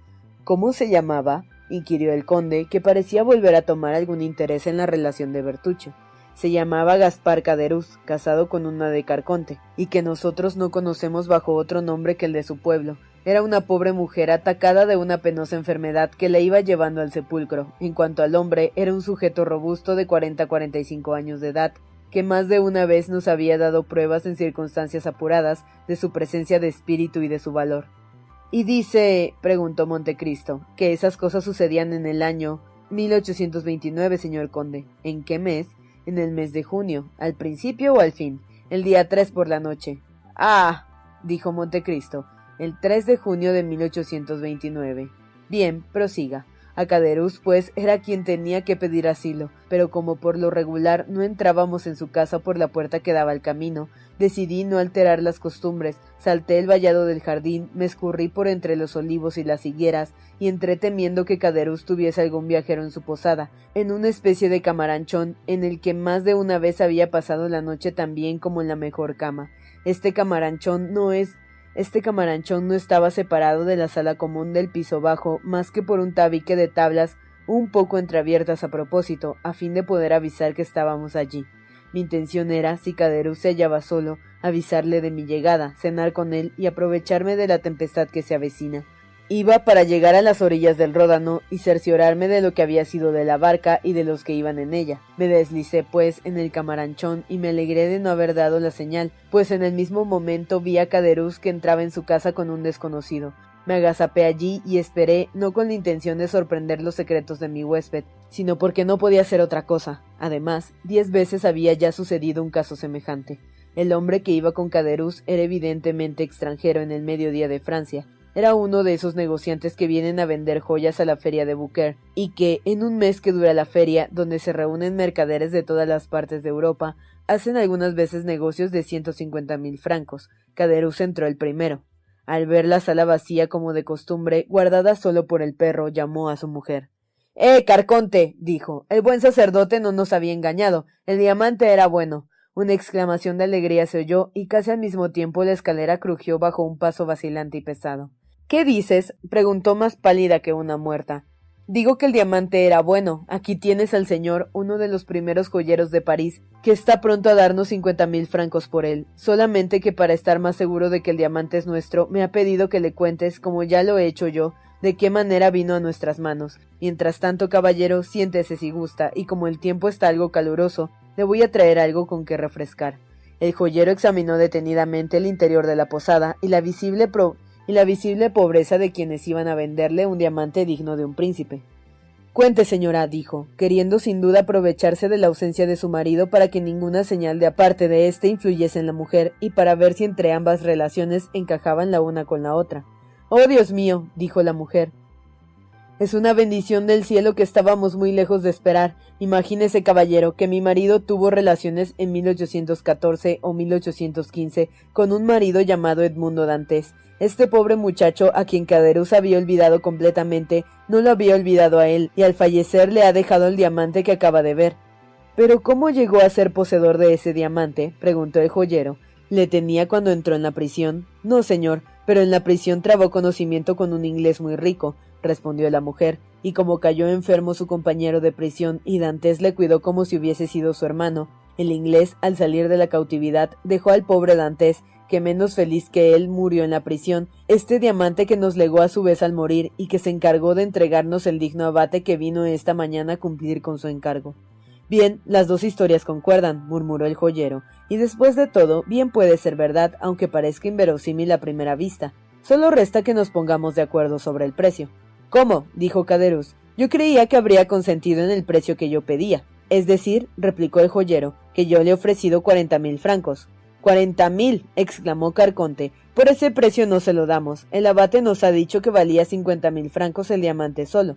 [0.45, 1.45] ¿Cómo se llamaba?
[1.71, 5.95] inquirió el conde, que parecía volver a tomar algún interés en la relación de Bertuccio
[6.35, 11.55] se llamaba Gaspar Caderuz, casado con una de Carconte, y que nosotros no conocemos bajo
[11.55, 12.97] otro nombre que el de su pueblo.
[13.25, 17.73] Era una pobre mujer atacada de una penosa enfermedad que la iba llevando al sepulcro.
[17.79, 21.41] En cuanto al hombre, era un sujeto robusto de cuarenta a cuarenta y cinco años
[21.41, 21.73] de edad,
[22.13, 26.61] que más de una vez nos había dado pruebas en circunstancias apuradas de su presencia
[26.61, 27.87] de espíritu y de su valor.
[28.53, 32.61] Y dice, preguntó Montecristo, que esas cosas sucedían en el año
[32.91, 34.85] 1829, señor conde.
[35.03, 35.67] ¿En qué mes?
[36.07, 38.41] en el mes de junio, al principio o al fin,
[38.71, 40.01] el día tres por la noche.
[40.35, 42.27] Ah, dijo Montecristo,
[42.59, 45.11] el 3 de junio de 1829.
[45.49, 46.47] Bien, prosiga.
[46.75, 51.87] Acaderus, pues, era quien tenía que pedir asilo, pero como por lo regular no entrábamos
[51.87, 55.97] en su casa por la puerta que daba al camino, decidí no alterar las costumbres,
[56.19, 60.49] salté el vallado del jardín, me escurrí por entre los olivos y las higueras, y
[60.49, 65.37] entré temiendo que Caderus tuviese algún viajero en su posada, en una especie de camaranchón,
[65.47, 68.69] en el que más de una vez había pasado la noche tan bien como en
[68.69, 69.51] la mejor cama.
[69.85, 71.37] Este camaranchón no es
[71.75, 76.01] este camaranchón no estaba separado de la sala común del piso bajo más que por
[76.01, 77.17] un tabique de tablas
[77.47, 81.47] un poco entreabiertas a propósito, a fin de poder avisar que estábamos allí.
[81.93, 86.53] Mi intención era, si Caderus se hallaba solo, avisarle de mi llegada, cenar con él
[86.57, 88.85] y aprovecharme de la tempestad que se avecina.
[89.35, 93.13] Iba para llegar a las orillas del Ródano y cerciorarme de lo que había sido
[93.13, 95.01] de la barca y de los que iban en ella.
[95.17, 99.11] Me deslicé, pues, en el camaranchón y me alegré de no haber dado la señal,
[99.31, 102.63] pues en el mismo momento vi a Caderuz que entraba en su casa con un
[102.63, 103.33] desconocido.
[103.65, 107.65] Me agazapé allí y esperé, no con la intención de sorprender los secretos de mi
[107.65, 110.03] huésped, sino porque no podía hacer otra cosa.
[110.19, 113.41] Además, diez veces había ya sucedido un caso semejante.
[113.77, 118.55] El hombre que iba con Caderuz era evidentemente extranjero en el mediodía de Francia, era
[118.55, 122.31] uno de esos negociantes que vienen a vender joyas a la feria de Bouquer y
[122.31, 126.09] que, en un mes que dura la feria, donde se reúnen mercaderes de todas las
[126.09, 130.31] partes de Europa, hacen algunas veces negocios de ciento cincuenta mil francos.
[130.55, 131.85] Caderus entró el primero.
[132.25, 136.37] Al ver la sala vacía como de costumbre, guardada solo por el perro, llamó a
[136.37, 136.89] su mujer.
[137.35, 138.35] Eh, Carconte.
[138.39, 138.87] dijo.
[138.89, 140.87] El buen sacerdote no nos había engañado.
[141.07, 142.29] El diamante era bueno.
[142.55, 146.63] Una exclamación de alegría se oyó y casi al mismo tiempo la escalera crujió bajo
[146.63, 148.11] un paso vacilante y pesado.
[148.53, 149.15] ¿Qué dices?
[149.31, 151.25] preguntó más pálida que una muerta.
[151.67, 153.25] Digo que el diamante era bueno.
[153.27, 157.35] Aquí tienes al señor, uno de los primeros joyeros de París, que está pronto a
[157.35, 159.07] darnos cincuenta mil francos por él.
[159.15, 162.69] Solamente que para estar más seguro de que el diamante es nuestro, me ha pedido
[162.69, 166.19] que le cuentes, como ya lo he hecho yo, de qué manera vino a nuestras
[166.19, 166.59] manos.
[166.79, 171.43] Mientras tanto, caballero, siéntese si gusta, y como el tiempo está algo caluroso, le voy
[171.43, 172.99] a traer algo con que refrescar.
[173.41, 177.85] El joyero examinó detenidamente el interior de la posada y la visible pro y la
[177.85, 181.63] visible pobreza de quienes iban a venderle un diamante digno de un príncipe.
[182.33, 186.63] Cuente, señora, dijo, queriendo sin duda aprovecharse de la ausencia de su marido para que
[186.63, 190.33] ninguna señal de aparte de éste influyese en la mujer y para ver si entre
[190.33, 192.87] ambas relaciones encajaban la una con la otra.
[193.29, 194.93] Oh, Dios mío, dijo la mujer,
[195.99, 198.97] es una bendición del cielo que estábamos muy lejos de esperar.
[199.19, 206.03] Imagínese, caballero, que mi marido tuvo relaciones en 1814 o 1815 con un marido llamado
[206.03, 206.95] Edmundo Dantes.
[207.21, 212.11] Este pobre muchacho, a quien Caderus había olvidado completamente, no lo había olvidado a él,
[212.17, 214.77] y al fallecer le ha dejado el diamante que acaba de ver.
[215.37, 217.95] Pero ¿cómo llegó a ser poseedor de ese diamante?
[218.01, 218.99] preguntó el joyero.
[219.31, 221.07] ¿Le tenía cuando entró en la prisión?
[221.23, 225.81] No, señor, pero en la prisión trabó conocimiento con un inglés muy rico, respondió la
[225.81, 230.17] mujer, y como cayó enfermo su compañero de prisión y Dantes le cuidó como si
[230.17, 234.83] hubiese sido su hermano, el inglés, al salir de la cautividad, dejó al pobre Dantes,
[235.09, 238.89] que menos feliz que él murió en la prisión, este diamante que nos legó a
[238.89, 242.47] su vez al morir y que se encargó de entregarnos el digno abate que vino
[242.47, 244.35] esta mañana a cumplir con su encargo.
[244.89, 249.55] Bien, las dos historias concuerdan, murmuró el joyero, y después de todo, bien puede ser
[249.55, 252.15] verdad, aunque parezca inverosímil a primera vista.
[252.43, 254.89] Solo resta que nos pongamos de acuerdo sobre el precio.
[255.33, 255.67] ¿Cómo?
[255.73, 256.57] dijo Caderus.
[256.77, 259.45] Yo creía que habría consentido en el precio que yo pedía.
[259.71, 263.49] Es decir, replicó el joyero, que yo le he ofrecido cuarenta mil francos.
[263.81, 264.67] Cuarenta mil.
[264.77, 265.91] exclamó Carconte.
[266.13, 267.65] Por ese precio no se lo damos.
[267.71, 271.17] El abate nos ha dicho que valía cincuenta mil francos el diamante solo.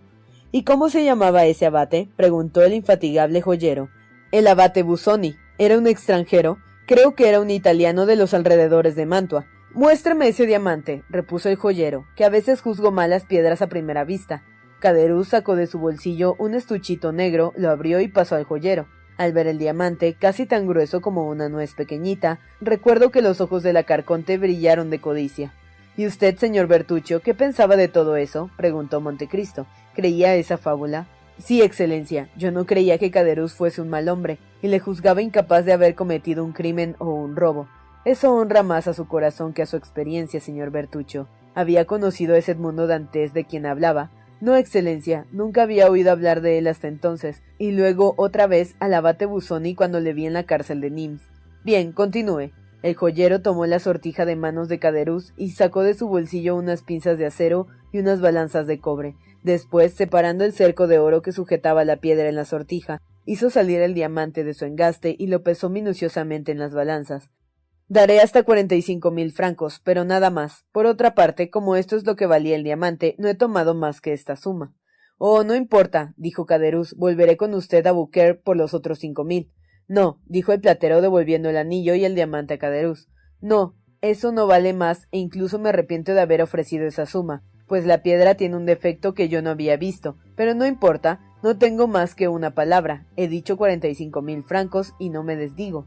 [0.50, 2.08] ¿Y cómo se llamaba ese abate?
[2.16, 3.90] preguntó el infatigable joyero.
[4.32, 5.36] El abate Busoni.
[5.58, 6.58] Era un extranjero.
[6.88, 9.46] Creo que era un italiano de los alrededores de Mantua.
[9.76, 14.42] Muéstrame ese diamante, repuso el joyero, que a veces juzgo malas piedras a primera vista.
[14.80, 18.88] Caderuz sacó de su bolsillo un estuchito negro, lo abrió y pasó al joyero.
[19.18, 23.64] Al ver el diamante, casi tan grueso como una nuez pequeñita, recuerdo que los ojos
[23.64, 25.52] de la carconte brillaron de codicia.
[25.98, 28.50] ¿Y usted, señor Bertuccio, qué pensaba de todo eso?
[28.56, 29.68] preguntó Montecristo.
[29.94, 31.06] ¿Creía esa fábula?
[31.38, 35.66] Sí, excelencia, yo no creía que Caderuz fuese un mal hombre, y le juzgaba incapaz
[35.66, 37.68] de haber cometido un crimen o un robo.
[38.06, 41.28] Eso honra más a su corazón que a su experiencia, señor Bertuccio.
[41.56, 44.12] Había conocido a ese Edmundo Dantes de quien hablaba.
[44.42, 48.94] No, excelencia, nunca había oído hablar de él hasta entonces, y luego otra vez al
[48.94, 51.24] abate Busoni cuando le vi en la cárcel de Nims.
[51.64, 52.52] Bien, continúe.
[52.84, 56.84] El joyero tomó la sortija de manos de Caderuz y sacó de su bolsillo unas
[56.84, 59.16] pinzas de acero y unas balanzas de cobre.
[59.42, 63.82] Después, separando el cerco de oro que sujetaba la piedra en la sortija, hizo salir
[63.82, 67.32] el diamante de su engaste y lo pesó minuciosamente en las balanzas.
[67.88, 70.66] Daré hasta cuarenta y cinco mil francos, pero nada más.
[70.72, 74.02] Por otra parte, como esto es lo que valía el diamante, no he tomado más
[74.02, 74.74] que esta suma.
[75.20, 79.52] Oh, no importa, dijo Caderuz, volveré con usted a Bouquer por los otros cinco mil.
[79.88, 83.08] No, dijo el platero devolviendo el anillo y el diamante a Caderuz.
[83.40, 87.86] No, eso no vale más, e incluso me arrepiento de haber ofrecido esa suma, pues
[87.86, 90.18] la piedra tiene un defecto que yo no había visto.
[90.36, 93.06] Pero no importa, no tengo más que una palabra.
[93.16, 95.86] He dicho cuarenta y cinco mil francos y no me desdigo.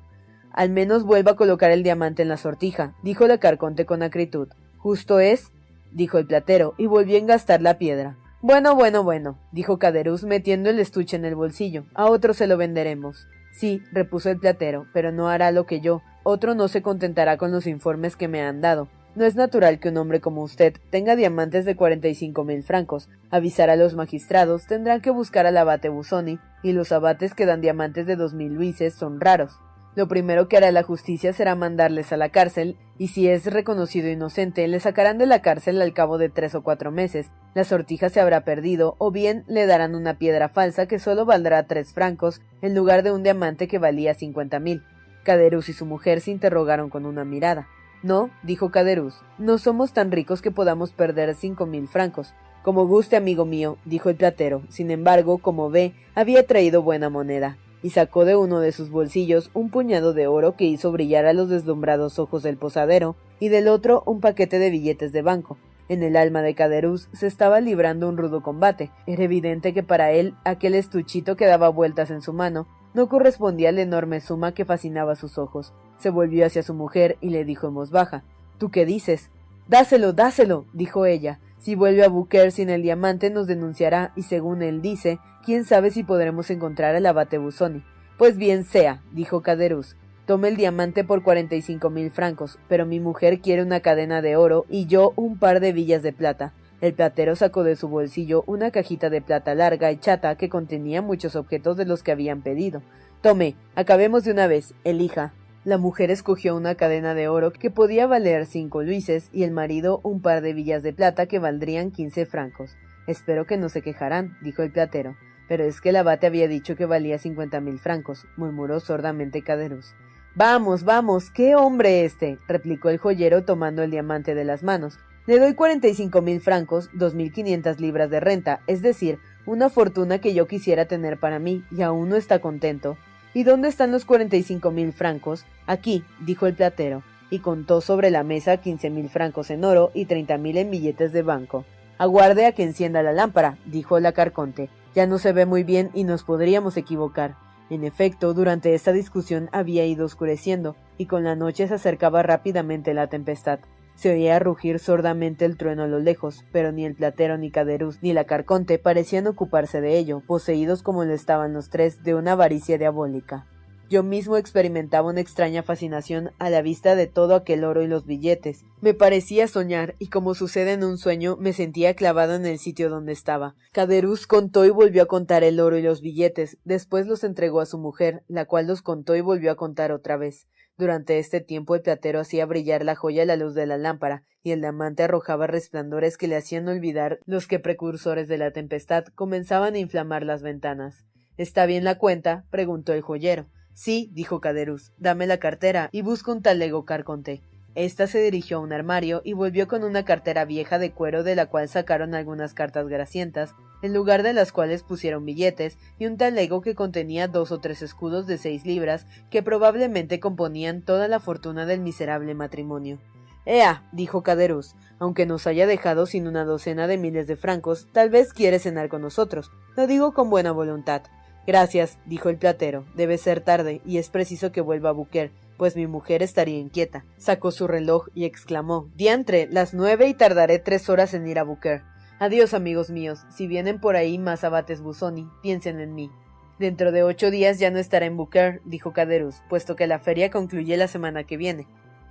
[0.59, 4.49] Al menos vuelva a colocar el diamante en la sortija, dijo la carconte con acritud.
[4.77, 5.53] Justo es,
[5.93, 8.17] dijo el platero, y volvió a engastar la piedra.
[8.43, 11.85] Bueno, bueno, bueno, dijo Caderuz metiendo el estuche en el bolsillo.
[11.95, 13.29] A otro se lo venderemos.
[13.53, 16.03] Sí, repuso el platero, pero no hará lo que yo.
[16.25, 18.89] Otro no se contentará con los informes que me han dado.
[19.15, 22.65] No es natural que un hombre como usted tenga diamantes de cuarenta y cinco mil
[22.65, 23.09] francos.
[23.31, 27.61] Avisar a los magistrados tendrán que buscar al abate Busoni, y los abates que dan
[27.61, 29.61] diamantes de dos mil luises son raros.
[29.99, 34.09] Lo primero que hará la justicia será mandarles a la cárcel, y si es reconocido
[34.09, 37.33] inocente, le sacarán de la cárcel al cabo de tres o cuatro meses.
[37.53, 41.65] La sortija se habrá perdido, o bien le darán una piedra falsa que solo valdrá
[41.67, 44.85] tres francos, en lugar de un diamante que valía cincuenta mil.
[45.25, 47.67] Caderus y su mujer se interrogaron con una mirada.
[48.05, 52.35] No, dijo Caderus, no somos tan ricos que podamos perder cinco mil francos.
[52.63, 54.63] Como guste, amigo mío, dijo el platero.
[54.69, 59.51] Sin embargo, como ve, había traído buena moneda y sacó de uno de sus bolsillos
[59.55, 63.69] un puñado de oro que hizo brillar a los deslumbrados ojos del posadero, y del
[63.69, 65.59] otro un paquete de billetes de banco.
[65.89, 68.91] En el alma de Caderuz se estaba librando un rudo combate.
[69.07, 73.71] Era evidente que para él aquel estuchito que daba vueltas en su mano no correspondía
[73.71, 75.73] a la enorme suma que fascinaba sus ojos.
[75.99, 78.23] Se volvió hacia su mujer y le dijo en voz baja
[78.59, 79.31] ¿Tú qué dices?
[79.69, 81.41] Dáselo, dáselo, dijo ella.
[81.59, 85.91] Si vuelve a Booker sin el diamante nos denunciará y según él dice, quién sabe
[85.91, 87.83] si podremos encontrar al abate Busoni.
[88.19, 89.97] Pues bien sea, dijo Caderus.
[90.27, 94.21] Tome el diamante por cuarenta y cinco mil francos, pero mi mujer quiere una cadena
[94.21, 96.53] de oro y yo un par de villas de plata.
[96.83, 101.01] El platero sacó de su bolsillo una cajita de plata larga y chata que contenía
[101.01, 102.83] muchos objetos de los que habían pedido.
[103.23, 105.33] Tome, acabemos de una vez, elija.
[105.65, 110.01] La mujer escogió una cadena de oro que podía valer cinco luises y el marido
[110.03, 112.77] un par de villas de plata que valdrían quince francos.
[113.07, 115.17] Espero que no se quejarán, dijo el platero.
[115.49, 119.95] Pero es que el abate había dicho que valía cincuenta mil francos, murmuró sordamente Caderus.
[120.35, 124.99] Vamos, vamos, qué hombre este, replicó el joyero tomando el diamante de las manos.
[125.27, 129.19] Le doy cuarenta y cinco mil francos, dos mil quinientas libras de renta, es decir,
[129.47, 132.97] una fortuna que yo quisiera tener para mí, y aún no está contento.
[133.35, 135.45] ¿Y dónde están los cuarenta y cinco mil francos?
[135.67, 140.05] Aquí, dijo el platero, y contó sobre la mesa quince mil francos en oro y
[140.05, 141.65] treinta mil en billetes de banco.
[141.99, 144.71] Aguarde a que encienda la lámpara, dijo la carconte.
[144.95, 147.37] Ya no se ve muy bien y nos podríamos equivocar.
[147.71, 152.95] En efecto, durante esta discusión había ido oscureciendo, y con la noche se acercaba rápidamente
[152.95, 153.61] la tempestad.
[153.95, 157.99] Se oía rugir sordamente el trueno a lo lejos, pero ni el platero ni Caderuz
[158.01, 162.33] ni la carconte parecían ocuparse de ello, poseídos como lo estaban los tres de una
[162.33, 163.47] avaricia diabólica.
[163.91, 168.05] Yo mismo experimentaba una extraña fascinación a la vista de todo aquel oro y los
[168.05, 168.67] billetes.
[168.83, 172.91] Me parecía soñar, y como sucede en un sueño, me sentía clavado en el sitio
[172.91, 173.55] donde estaba.
[173.73, 177.67] Caderuz contó y volvió a contar el oro y los billetes, después los entregó a
[177.67, 180.47] su mujer, la cual los contó y volvió a contar otra vez.
[180.77, 184.23] Durante este tiempo el platero hacía brillar la joya a la luz de la lámpara,
[184.43, 189.07] y el diamante arrojaba resplandores que le hacían olvidar los que precursores de la tempestad
[189.15, 191.07] comenzaban a inflamar las ventanas.
[191.39, 192.45] ¿Está bien la cuenta?
[192.51, 193.47] preguntó el joyero.
[193.79, 197.45] Sí, dijo Caderus, dame la cartera y busca un talego carconte.
[197.77, 201.37] Esta se dirigió a un armario y volvió con una cartera vieja de cuero de
[201.37, 206.17] la cual sacaron algunas cartas grasientas, en lugar de las cuales pusieron billetes y un
[206.17, 211.21] talego que contenía dos o tres escudos de seis libras que probablemente componían toda la
[211.21, 212.99] fortuna del miserable matrimonio.
[213.47, 218.11] Ea, dijo Caderus, aunque nos haya dejado sin una docena de miles de francos, tal
[218.11, 219.53] vez quiere cenar con nosotros.
[219.77, 221.03] Lo digo con buena voluntad.
[221.49, 222.85] Gracias, dijo el platero.
[222.95, 227.07] Debe ser tarde, y es preciso que vuelva a Buquer, pues mi mujer estaría inquieta.
[227.17, 231.45] Sacó su reloj y exclamó Diantre, las nueve y tardaré tres horas en ir a
[231.45, 231.85] Buquer.
[232.19, 233.21] Adiós, amigos míos.
[233.35, 236.11] Si vienen por ahí más abates Busoni, piensen en mí.
[236.59, 240.31] Dentro de ocho días ya no estará en Booker, dijo Caderus, puesto que la feria
[240.31, 241.67] concluye la semana que viene.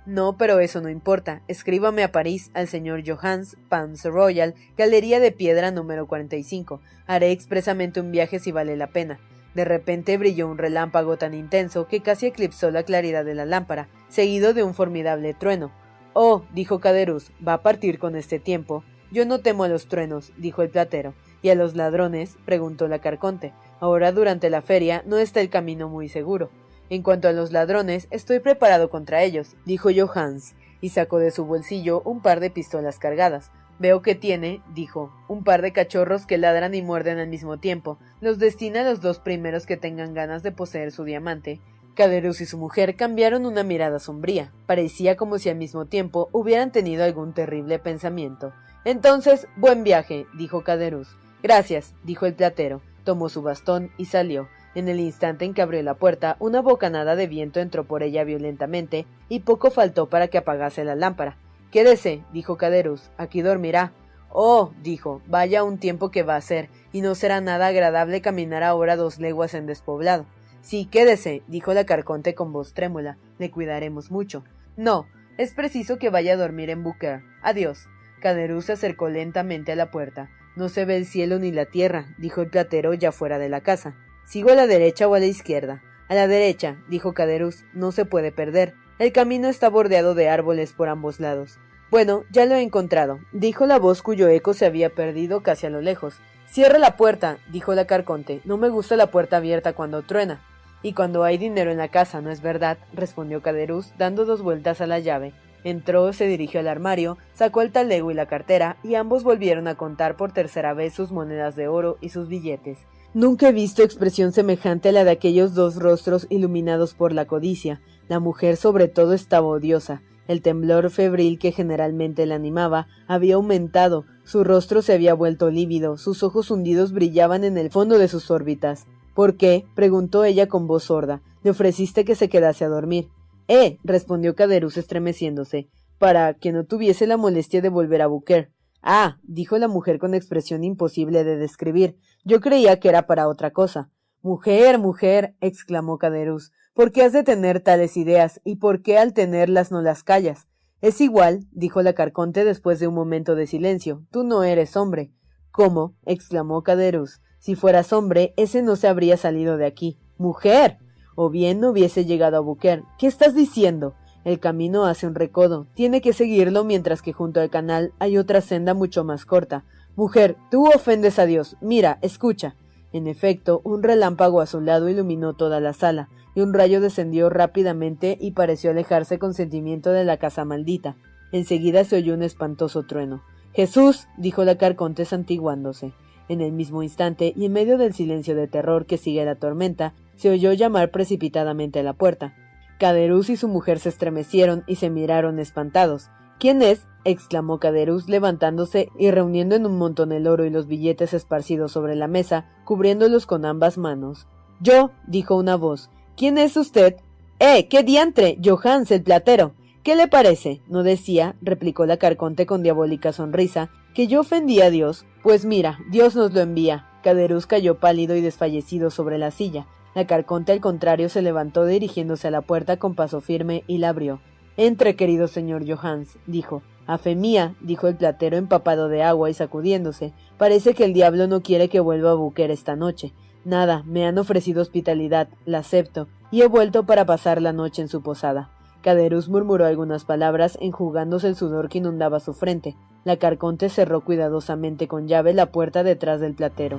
[0.08, 1.42] No, pero eso no importa.
[1.48, 6.80] Escríbame a París al señor Johans, Palms Royal, Galería de Piedra número 45.
[7.06, 9.20] Haré expresamente un viaje si vale la pena.
[9.54, 13.88] De repente brilló un relámpago tan intenso que casi eclipsó la claridad de la lámpara,
[14.08, 15.72] seguido de un formidable trueno.
[16.14, 18.84] Oh, dijo Caderus, va a partir con este tiempo.
[19.10, 21.12] Yo no temo a los truenos, dijo el platero.
[21.42, 22.38] ¿Y a los ladrones?
[22.46, 23.52] preguntó la carconte.
[23.78, 26.48] Ahora durante la feria no está el camino muy seguro.
[26.90, 31.44] En cuanto a los ladrones, estoy preparado contra ellos, dijo Johans, y sacó de su
[31.44, 33.50] bolsillo un par de pistolas cargadas.
[33.78, 37.98] Veo que tiene, dijo, un par de cachorros que ladran y muerden al mismo tiempo.
[38.20, 41.60] Los destina a los dos primeros que tengan ganas de poseer su diamante.
[41.94, 44.52] Caderus y su mujer cambiaron una mirada sombría.
[44.66, 48.52] Parecía como si al mismo tiempo hubieran tenido algún terrible pensamiento.
[48.84, 51.16] Entonces, buen viaje, dijo Caderus.
[51.42, 52.82] Gracias, dijo el platero.
[53.04, 54.48] Tomó su bastón y salió.
[54.74, 58.24] En el instante en que abrió la puerta, una bocanada de viento entró por ella
[58.24, 61.36] violentamente, y poco faltó para que apagase la lámpara.
[61.70, 63.92] Quédese, dijo Caderus, aquí dormirá.
[64.30, 68.62] Oh, dijo, vaya un tiempo que va a ser, y no será nada agradable caminar
[68.62, 70.26] ahora dos leguas en despoblado.
[70.60, 74.44] Sí, quédese, dijo la carconte con voz trémula, le cuidaremos mucho.
[74.76, 75.06] No,
[75.38, 77.22] Es preciso que vaya a dormir en Booker.
[77.42, 77.86] Adiós.
[78.20, 80.28] Caderuz se acercó lentamente a la puerta.
[80.56, 83.60] No se ve el cielo ni la tierra, dijo el platero ya fuera de la
[83.60, 83.94] casa.
[84.28, 85.82] ¿Sigo a la derecha o a la izquierda?
[86.06, 87.64] A la derecha, dijo Caderuz.
[87.72, 88.74] No se puede perder.
[88.98, 91.58] El camino está bordeado de árboles por ambos lados.
[91.90, 95.70] Bueno, ya lo he encontrado, dijo la voz cuyo eco se había perdido casi a
[95.70, 96.16] lo lejos.
[96.46, 98.42] Cierra la puerta, dijo la carconte.
[98.44, 100.42] No me gusta la puerta abierta cuando truena.
[100.82, 102.76] Y cuando hay dinero en la casa, ¿no es verdad?
[102.92, 105.32] respondió Caderuz, dando dos vueltas a la llave.
[105.64, 109.76] Entró, se dirigió al armario, sacó el talego y la cartera, y ambos volvieron a
[109.76, 112.76] contar por tercera vez sus monedas de oro y sus billetes.
[113.14, 117.80] Nunca he visto expresión semejante a la de aquellos dos rostros iluminados por la codicia.
[118.06, 120.02] La mujer sobre todo estaba odiosa.
[120.26, 125.96] El temblor febril que generalmente la animaba había aumentado, su rostro se había vuelto lívido,
[125.96, 128.86] sus ojos hundidos brillaban en el fondo de sus órbitas.
[129.14, 129.64] ¿Por qué?
[129.74, 131.22] preguntó ella con voz sorda.
[131.42, 133.08] Le ofreciste que se quedase a dormir.
[133.48, 138.50] Eh, respondió Caderus estremeciéndose, para que no tuviese la molestia de volver a Buquer.
[138.82, 141.98] Ah, dijo la mujer con expresión imposible de describir.
[142.24, 143.90] Yo creía que era para otra cosa.
[144.22, 149.12] Mujer, mujer, exclamó Caderus, ¿por qué has de tener tales ideas y por qué al
[149.12, 150.48] tenerlas no las callas?
[150.80, 154.04] Es igual, dijo la carconte después de un momento de silencio.
[154.10, 155.12] Tú no eres hombre.
[155.50, 155.96] ¿Cómo?
[156.04, 157.20] exclamó Caderus.
[157.40, 159.98] Si fueras hombre, ese no se habría salido de aquí.
[160.18, 160.78] Mujer
[161.20, 162.84] o bien no hubiese llegado a Buquer.
[162.96, 163.96] ¿Qué estás diciendo?
[164.28, 165.66] El camino hace un recodo.
[165.72, 169.64] Tiene que seguirlo mientras que junto al canal hay otra senda mucho más corta.
[169.96, 171.56] Mujer, tú ofendes a Dios.
[171.62, 172.54] Mira, escucha.
[172.92, 177.30] En efecto, un relámpago a su lado iluminó toda la sala, y un rayo descendió
[177.30, 180.96] rápidamente y pareció alejarse con sentimiento de la casa maldita.
[181.32, 183.22] Enseguida se oyó un espantoso trueno.
[183.54, 185.94] Jesús, dijo la carconte santiguándose.
[186.28, 189.94] En el mismo instante, y en medio del silencio de terror que sigue la tormenta,
[190.16, 192.34] se oyó llamar precipitadamente a la puerta.
[192.78, 196.10] Caderuz y su mujer se estremecieron y se miraron espantados.
[196.38, 196.86] ¿Quién es?
[197.04, 201.96] exclamó Caderuz levantándose y reuniendo en un montón el oro y los billetes esparcidos sobre
[201.96, 204.28] la mesa, cubriéndolos con ambas manos.
[204.60, 205.90] Yo, dijo una voz.
[206.16, 206.96] ¿Quién es usted?
[207.40, 207.68] ¡Eh!
[207.68, 208.38] ¡Qué diantre!
[208.44, 209.54] Johans, el platero.
[209.82, 210.60] ¿Qué le parece?
[210.68, 215.06] No decía, replicó la carconte con diabólica sonrisa, que yo ofendí a Dios.
[215.22, 216.86] Pues mira, Dios nos lo envía.
[217.02, 219.66] Caderuz cayó pálido y desfallecido sobre la silla.
[219.98, 223.88] La carconte al contrario se levantó dirigiéndose a la puerta con paso firme y la
[223.88, 224.20] abrió.
[224.56, 226.62] Entre, querido señor Johans, dijo.
[226.86, 230.12] A fe mía, dijo el platero empapado de agua y sacudiéndose.
[230.36, 233.12] Parece que el diablo no quiere que vuelva a Buquer esta noche.
[233.44, 237.88] Nada, me han ofrecido hospitalidad, la acepto, y he vuelto para pasar la noche en
[237.88, 238.52] su posada.
[238.82, 242.76] Caderus murmuró algunas palabras enjugándose el sudor que inundaba su frente.
[243.02, 246.78] La carconte cerró cuidadosamente con llave la puerta detrás del platero.